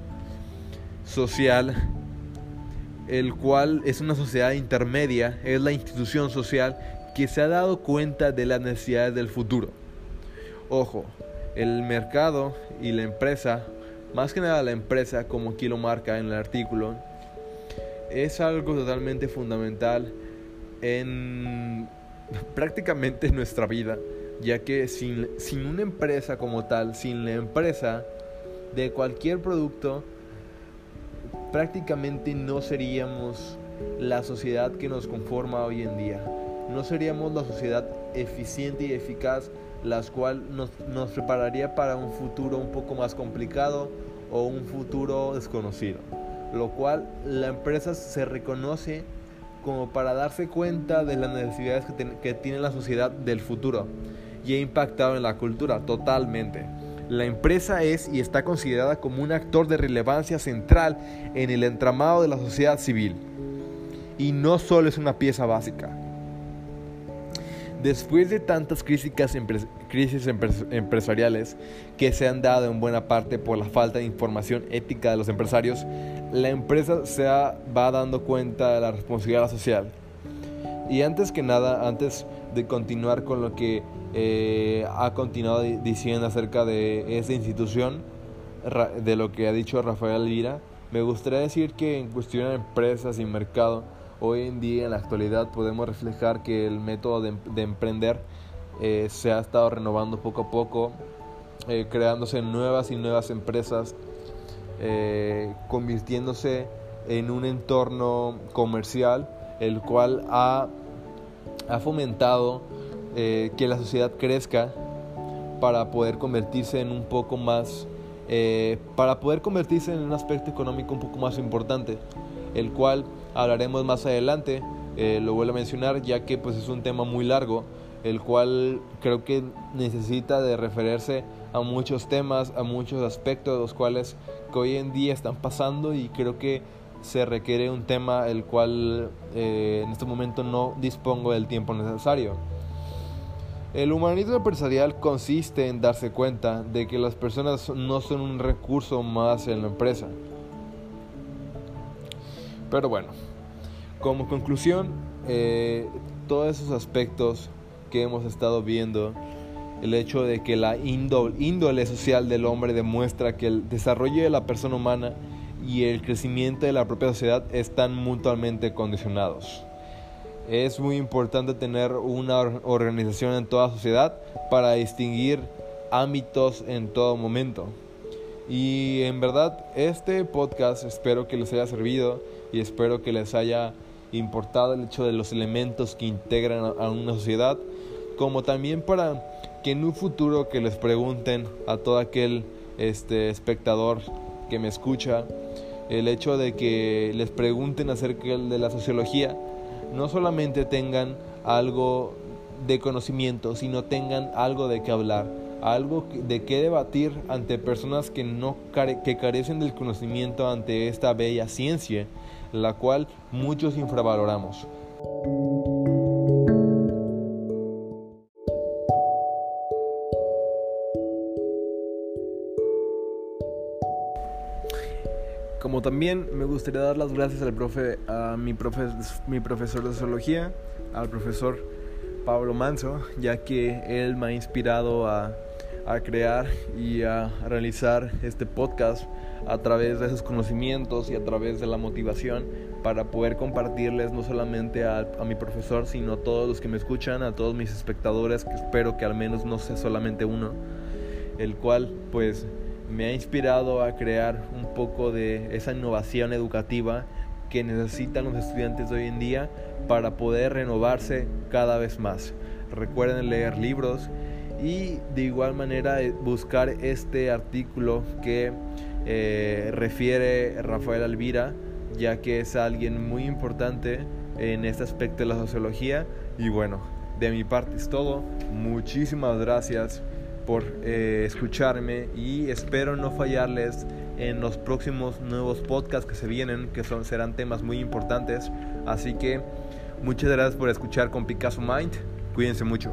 social, 1.07 1.75
el 3.09 3.35
cual 3.35 3.81
es 3.87 4.03
una 4.03 4.15
sociedad 4.15 4.53
intermedia, 4.53 5.41
es 5.43 5.59
la 5.59 5.73
institución 5.73 6.29
social 6.29 6.77
que 7.15 7.29
se 7.29 7.41
ha 7.41 7.49
dado 7.49 7.81
cuenta 7.81 8.33
de 8.33 8.47
las 8.47 8.61
necesidades 8.61 9.15
del 9.15 9.29
futuro. 9.29 9.69
Ojo, 10.69 11.05
el 11.55 11.83
mercado 11.83 12.57
y 12.83 12.93
la 12.93 13.03
empresa, 13.03 13.65
más 14.15 14.33
que 14.33 14.41
nada 14.41 14.63
la 14.63 14.73
empresa, 14.73 15.29
como 15.29 15.51
aquí 15.51 15.69
lo 15.69 15.77
marca 15.77 16.19
en 16.19 16.27
el 16.27 16.35
artículo, 16.35 16.97
es 18.11 18.41
algo 18.41 18.75
totalmente 18.75 19.29
fundamental 19.29 20.13
en 20.83 21.89
prácticamente 22.55 23.31
nuestra 23.31 23.67
vida, 23.67 23.99
ya 24.41 24.59
que 24.59 24.89
sin, 24.89 25.29
sin 25.39 25.67
una 25.67 25.83
empresa 25.83 26.37
como 26.37 26.65
tal, 26.65 26.95
sin 26.97 27.25
la 27.25 27.33
empresa 27.33 28.05
de 28.75 28.91
cualquier 28.91 29.39
producto, 29.39 30.03
prácticamente 31.53 32.35
no 32.35 32.61
seríamos 32.61 33.57
la 34.01 34.23
sociedad 34.25 34.73
que 34.73 34.89
nos 34.89 35.07
conforma 35.07 35.65
hoy 35.65 35.83
en 35.83 35.97
día. 35.97 36.21
No 36.71 36.85
seríamos 36.85 37.33
la 37.35 37.45
sociedad 37.45 37.87
eficiente 38.15 38.85
y 38.85 38.93
eficaz, 38.93 39.51
la 39.83 40.03
cual 40.03 40.57
nos, 40.57 40.71
nos 40.89 41.11
prepararía 41.11 41.75
para 41.75 41.97
un 41.97 42.13
futuro 42.13 42.57
un 42.57 42.73
poco 42.73 42.95
más 42.95 43.15
complicado 43.15 43.91
o 44.33 44.43
un 44.45 44.65
futuro 44.65 45.35
desconocido. 45.35 45.99
Lo 46.55 46.71
cual 46.71 47.07
la 47.27 47.49
empresa 47.49 47.95
se 47.95 48.25
reconoce 48.25 49.05
como 49.65 49.91
para 49.91 50.15
darse 50.15 50.49
cuenta 50.49 51.05
de 51.05 51.17
las 51.17 51.33
necesidades 51.33 51.85
que, 51.85 52.17
que 52.23 52.35
tiene 52.35 52.59
la 52.59 52.73
sociedad 52.73 53.11
del 53.11 53.41
futuro 53.41 53.87
y 54.45 54.55
ha 54.55 54.61
impactado 54.61 55.17
en 55.17 55.23
la 55.23 55.37
cultura 55.37 55.81
totalmente. 55.81 56.67
La 57.09 57.25
empresa 57.25 57.83
es 57.83 58.09
y 58.13 58.21
está 58.21 58.45
considerada 58.45 58.97
como 58.97 59.23
un 59.23 59.33
actor 59.33 59.69
de 59.69 59.77
relevancia 59.77 60.39
central 60.39 60.99
en 61.35 61.51
el 61.51 61.63
entramado 61.63 62.23
de 62.23 62.29
la 62.29 62.39
sociedad 62.39 62.79
civil. 62.79 63.15
Y 64.17 64.33
no 64.33 64.59
solo 64.59 64.89
es 64.89 64.97
una 64.97 65.19
pieza 65.19 65.45
básica. 65.45 65.91
Después 67.85 68.31
de 68.31 68.41
tantas 68.41 68.83
crisis, 68.83 69.13
empresariales 70.71 71.55
que 71.99 72.13
se 72.15 72.27
han 72.27 72.41
dado 72.41 72.71
en 72.71 72.81
buena 72.81 73.09
parte 73.09 73.39
por 73.39 73.59
la 73.59 73.67
falta 73.67 73.99
de 73.99 74.07
información 74.07 74.65
ética 74.71 75.11
de 75.11 75.19
los 75.19 75.29
empresarios, 75.29 75.85
la 76.33 76.49
empresa 76.49 77.05
se 77.05 77.25
va 77.25 77.91
dando 77.93 78.23
cuenta 78.23 78.73
de 78.73 78.81
la 78.81 78.91
responsabilidad 78.91 79.51
social. 79.51 79.93
Y 80.89 81.03
antes 81.03 81.31
que 81.31 81.43
nada, 81.43 81.87
antes 81.87 82.25
de 82.55 82.67
continuar 82.67 83.23
con 83.25 83.43
lo 83.43 83.55
que 83.55 83.83
eh, 84.15 84.87
ha 84.91 85.13
continuado 85.13 85.61
diciendo 85.61 86.27
acerca 86.27 86.65
de 86.65 87.19
esa 87.19 87.35
institución, 87.35 88.01
de 89.05 89.15
lo 89.15 89.31
que 89.31 89.47
ha 89.47 89.53
dicho 89.53 89.83
Rafael 89.83 90.25
Lira, 90.25 90.59
me 90.91 91.03
gustaría 91.03 91.41
decir 91.41 91.75
que 91.75 91.99
en 91.99 92.09
cuestión 92.09 92.49
de 92.49 92.55
empresas 92.55 93.19
y 93.19 93.27
mercado, 93.27 93.85
hoy 94.25 94.49
en 94.49 94.61
día, 94.61 94.85
en 94.85 94.91
la 94.91 94.97
actualidad, 94.97 95.51
podemos 95.51 95.89
reflejar 95.89 96.43
que 96.43 96.67
el 96.67 96.81
método 96.81 97.21
de, 97.21 97.63
emprender 97.63 98.21
eh, 98.81 99.09
se 99.11 99.33
ha 99.33 99.39
estado 99.39 99.71
renovando 99.71 100.19
poco 100.19 100.43
a 100.43 100.51
poco, 100.51 100.93
eh, 101.69 101.87
creándose 101.89 102.43
nuevas 102.43 102.91
y 102.91 102.97
nuevas 102.97 103.31
empresas, 103.31 103.95
convirtiéndose 105.69 106.67
en 107.09 107.31
un 107.31 107.45
entorno 107.45 108.37
comercial, 108.53 109.29
el 109.61 109.81
cual 109.81 110.25
ha, 110.29 110.69
ha 111.69 111.79
fomentado 111.79 112.63
eh, 113.17 113.53
que 113.57 113.69
la 113.69 113.79
sociedad 113.79 114.11
crezca 114.19 114.73
para 115.61 115.91
poder 115.91 116.19
convertirse 116.19 116.81
en 116.81 116.91
un 116.91 117.05
poco 117.05 117.37
más, 117.37 117.87
eh, 118.29 118.79
para 118.97 119.21
poder 119.21 119.43
convertirse 119.43 119.93
en 119.93 120.01
un 120.01 120.13
aspecto 120.13 120.51
económico 120.51 120.95
un 120.95 121.01
poco 121.01 121.19
más 121.19 121.39
importante, 121.39 121.99
el 122.55 122.73
cual 122.73 123.05
hablaremos 123.35 123.85
más 123.85 124.07
adelante, 124.07 124.63
eh, 124.97 125.21
lo 125.23 125.35
vuelvo 125.35 125.53
a 125.53 125.57
mencionar 125.57 126.03
ya 126.03 126.25
que 126.25 126.39
pues 126.39 126.57
es 126.57 126.69
un 126.69 126.83
tema 126.83 127.05
muy 127.05 127.25
largo, 127.25 127.65
el 128.05 128.21
cual 128.21 128.81
creo 129.01 129.25
que 129.25 129.43
necesita 129.75 130.41
de 130.41 130.57
referirse 130.57 131.25
a 131.53 131.61
muchos 131.61 132.09
temas, 132.09 132.53
a 132.57 132.63
muchos 132.63 133.03
aspectos 133.03 133.59
los 133.59 133.75
cuales 133.75 134.17
que 134.53 134.59
hoy 134.59 134.77
en 134.77 134.93
día 134.93 135.13
están 135.13 135.37
pasando 135.37 135.95
y 135.95 136.09
creo 136.11 136.39
que 136.39 136.63
se 137.03 137.27
requiere 137.27 137.71
un 137.71 137.85
tema 137.85 138.29
el 138.29 138.45
cual 138.45 139.11
eh, 139.35 139.83
en 139.85 139.93
este 139.93 140.07
momento 140.07 140.43
no 140.43 140.75
dispongo 140.81 141.33
del 141.33 141.47
tiempo 141.47 141.75
necesario. 141.75 142.37
El 143.75 143.91
humanismo 143.91 144.37
empresarial 144.37 145.01
consiste 145.01 145.67
en 145.67 145.81
darse 145.81 146.13
cuenta 146.13 146.63
de 146.63 146.87
que 146.87 146.97
las 146.97 147.17
personas 147.17 147.69
no 147.71 148.01
son 148.01 148.21
un 148.21 148.39
recurso 148.39 149.03
más 149.03 149.49
en 149.49 149.63
la 149.63 149.67
empresa. 149.67 150.07
Pero 152.71 152.89
bueno, 152.89 153.09
como 153.99 154.29
conclusión, 154.29 154.91
eh, 155.27 155.89
todos 156.29 156.57
esos 156.57 156.71
aspectos 156.71 157.51
que 157.91 158.03
hemos 158.03 158.25
estado 158.25 158.63
viendo, 158.63 159.13
el 159.83 159.93
hecho 159.95 160.23
de 160.23 160.45
que 160.45 160.55
la 160.55 160.77
índole 160.77 161.85
social 161.87 162.29
del 162.29 162.45
hombre 162.45 162.75
demuestra 162.75 163.37
que 163.37 163.49
el 163.49 163.69
desarrollo 163.69 164.23
de 164.23 164.31
la 164.31 164.47
persona 164.47 164.77
humana 164.77 165.15
y 165.67 165.83
el 165.87 166.01
crecimiento 166.01 166.65
de 166.65 166.73
la 166.73 166.87
propia 166.87 167.09
sociedad 167.09 167.45
están 167.53 167.93
mutuamente 167.93 168.73
condicionados. 168.73 169.65
Es 170.49 170.79
muy 170.79 170.97
importante 170.97 171.55
tener 171.55 171.93
una 171.93 172.39
organización 172.65 173.33
en 173.35 173.47
toda 173.47 173.71
sociedad 173.71 174.15
para 174.51 174.73
distinguir 174.75 175.41
ámbitos 175.91 176.63
en 176.69 176.89
todo 176.89 177.17
momento. 177.17 177.67
Y 178.47 179.03
en 179.05 179.21
verdad, 179.21 179.65
este 179.75 180.23
podcast 180.27 180.85
espero 180.85 181.27
que 181.29 181.39
les 181.39 181.51
haya 181.55 181.67
servido 181.67 182.23
y 182.53 182.61
espero 182.61 183.01
que 183.01 183.13
les 183.13 183.35
haya 183.35 183.73
importado 184.13 184.75
el 184.75 184.85
hecho 184.85 185.05
de 185.05 185.13
los 185.13 185.33
elementos 185.33 185.97
que 185.97 186.05
integran 186.05 186.75
a 186.79 186.91
una 186.91 187.15
sociedad, 187.15 187.57
como 188.19 188.43
también 188.43 188.83
para 188.83 189.25
que 189.65 189.71
en 189.71 189.83
un 189.83 189.95
futuro 189.95 190.51
que 190.51 190.61
les 190.61 190.77
pregunten 190.77 191.47
a 191.67 191.79
todo 191.79 191.97
aquel 191.97 192.45
este 192.77 193.31
espectador 193.31 194.01
que 194.51 194.59
me 194.59 194.69
escucha, 194.69 195.25
el 195.89 196.07
hecho 196.07 196.37
de 196.37 196.55
que 196.55 197.13
les 197.15 197.31
pregunten 197.31 197.89
acerca 197.89 198.37
de 198.37 198.59
la 198.59 198.71
sociología, 198.71 199.35
no 199.95 200.09
solamente 200.09 200.65
tengan 200.65 201.17
algo 201.45 202.15
de 202.67 202.79
conocimiento, 202.79 203.57
sino 203.57 203.85
tengan 203.85 204.31
algo 204.35 204.69
de 204.69 204.83
qué 204.83 204.91
hablar, 204.91 205.27
algo 205.63 206.05
de 206.13 206.45
qué 206.45 206.63
debatir 206.63 207.13
ante 207.29 207.59
personas 207.59 208.11
que, 208.11 208.25
no 208.25 208.57
que 209.05 209.17
carecen 209.17 209.61
del 209.61 209.75
conocimiento 209.75 210.49
ante 210.49 210.89
esta 210.89 211.13
bella 211.15 211.49
ciencia, 211.49 212.07
la 212.53 212.75
cual 212.75 213.09
muchos 213.33 213.77
infravaloramos. 213.77 214.67
Como 225.65 225.81
también 225.81 226.29
me 226.35 226.45
gustaría 226.45 226.83
dar 226.83 226.99
las 226.99 227.15
gracias 227.15 227.41
al 227.41 227.55
profe, 227.55 227.99
a 228.07 228.37
mi, 228.37 228.55
mi 229.27 229.41
profesor 229.41 229.83
de 229.83 229.95
sociología, 229.95 230.53
al 230.93 231.09
profesor 231.09 231.59
Pablo 232.27 232.53
Manso, 232.53 233.01
ya 233.19 233.39
que 233.39 233.81
él 233.87 234.15
me 234.15 234.27
ha 234.27 234.33
inspirado 234.33 235.09
a, 235.09 235.35
a 235.87 236.01
crear 236.01 236.49
y 236.77 237.05
a 237.05 237.33
realizar 237.49 238.13
este 238.23 238.45
podcast 238.45 239.09
a 239.47 239.57
través 239.57 240.01
de 240.01 240.11
sus 240.11 240.21
conocimientos 240.21 241.09
y 241.09 241.15
a 241.15 241.25
través 241.25 241.61
de 241.61 241.67
la 241.67 241.79
motivación 241.79 242.45
para 242.83 243.05
poder 243.05 243.37
compartirles 243.37 244.13
no 244.13 244.23
solamente 244.23 244.85
a, 244.85 245.09
a, 245.19 245.25
mi 245.25 245.35
profesor, 245.35 245.87
sino 245.87 246.13
a 246.13 246.17
todos 246.19 246.47
los 246.47 246.61
que 246.61 246.69
me 246.69 246.77
escuchan, 246.77 247.23
a 247.23 247.35
todos 247.35 247.55
mis 247.55 247.73
espectadores, 247.73 248.45
que 248.45 248.53
espero 248.53 248.99
que 248.99 249.07
al 249.07 249.15
menos 249.15 249.47
no 249.47 249.59
sea 249.59 249.79
solamente 249.79 250.27
uno, 250.27 250.51
el 251.39 251.57
cual 251.57 251.91
pues 252.13 252.47
me 252.91 253.07
ha 253.07 253.13
inspirado 253.13 253.83
a 253.83 253.97
crear 253.97 254.45
un 254.55 254.75
poco 254.75 255.13
de 255.13 255.57
esa 255.57 255.73
innovación 255.73 256.33
educativa 256.33 257.07
que 257.51 257.65
necesitan 257.65 258.25
los 258.25 258.35
estudiantes 258.35 258.91
de 258.91 258.97
hoy 258.97 259.07
en 259.07 259.19
día 259.19 259.51
para 259.87 260.17
poder 260.17 260.55
renovarse 260.55 261.27
cada 261.51 261.79
vez 261.79 261.99
más. 261.99 262.35
Recuerden 262.73 263.31
leer 263.31 263.59
libros 263.59 264.11
y 264.63 264.99
de 265.15 265.23
igual 265.23 265.55
manera 265.55 266.01
eh, 266.03 266.11
buscar 266.11 266.69
este 266.69 267.31
artículo 267.31 268.03
que 268.23 268.53
eh, 269.07 269.71
refiere 269.73 270.61
Rafael 270.63 271.03
Alvira, 271.03 271.53
ya 271.97 272.21
que 272.21 272.41
es 272.41 272.57
alguien 272.57 273.09
muy 273.09 273.25
importante 273.25 274.01
en 274.39 274.65
este 274.65 274.83
aspecto 274.83 275.19
de 275.19 275.27
la 275.27 275.37
sociología. 275.37 276.07
Y 276.39 276.49
bueno, 276.49 276.81
de 277.21 277.31
mi 277.31 277.45
parte 277.45 277.77
es 277.77 277.89
todo. 277.89 278.23
Muchísimas 278.53 279.39
gracias 279.39 280.03
por 280.47 280.65
eh, 280.83 281.25
escucharme 281.27 282.09
y 282.15 282.51
espero 282.51 282.97
no 282.97 283.11
fallarles 283.11 283.87
en 284.19 284.41
los 284.41 284.57
próximos 284.57 285.21
nuevos 285.21 285.59
podcasts 285.61 286.07
que 286.07 286.15
se 286.15 286.27
vienen, 286.27 286.69
que 286.73 286.85
son, 286.85 287.05
serán 287.05 287.35
temas 287.35 287.63
muy 287.63 287.79
importantes. 287.79 288.51
Así 288.87 289.15
que 289.15 289.41
muchas 290.03 290.31
gracias 290.31 290.57
por 290.57 290.69
escuchar 290.69 291.11
con 291.11 291.27
Picasso 291.27 291.61
Mind. 291.61 291.93
Cuídense 292.35 292.65
mucho. 292.65 292.93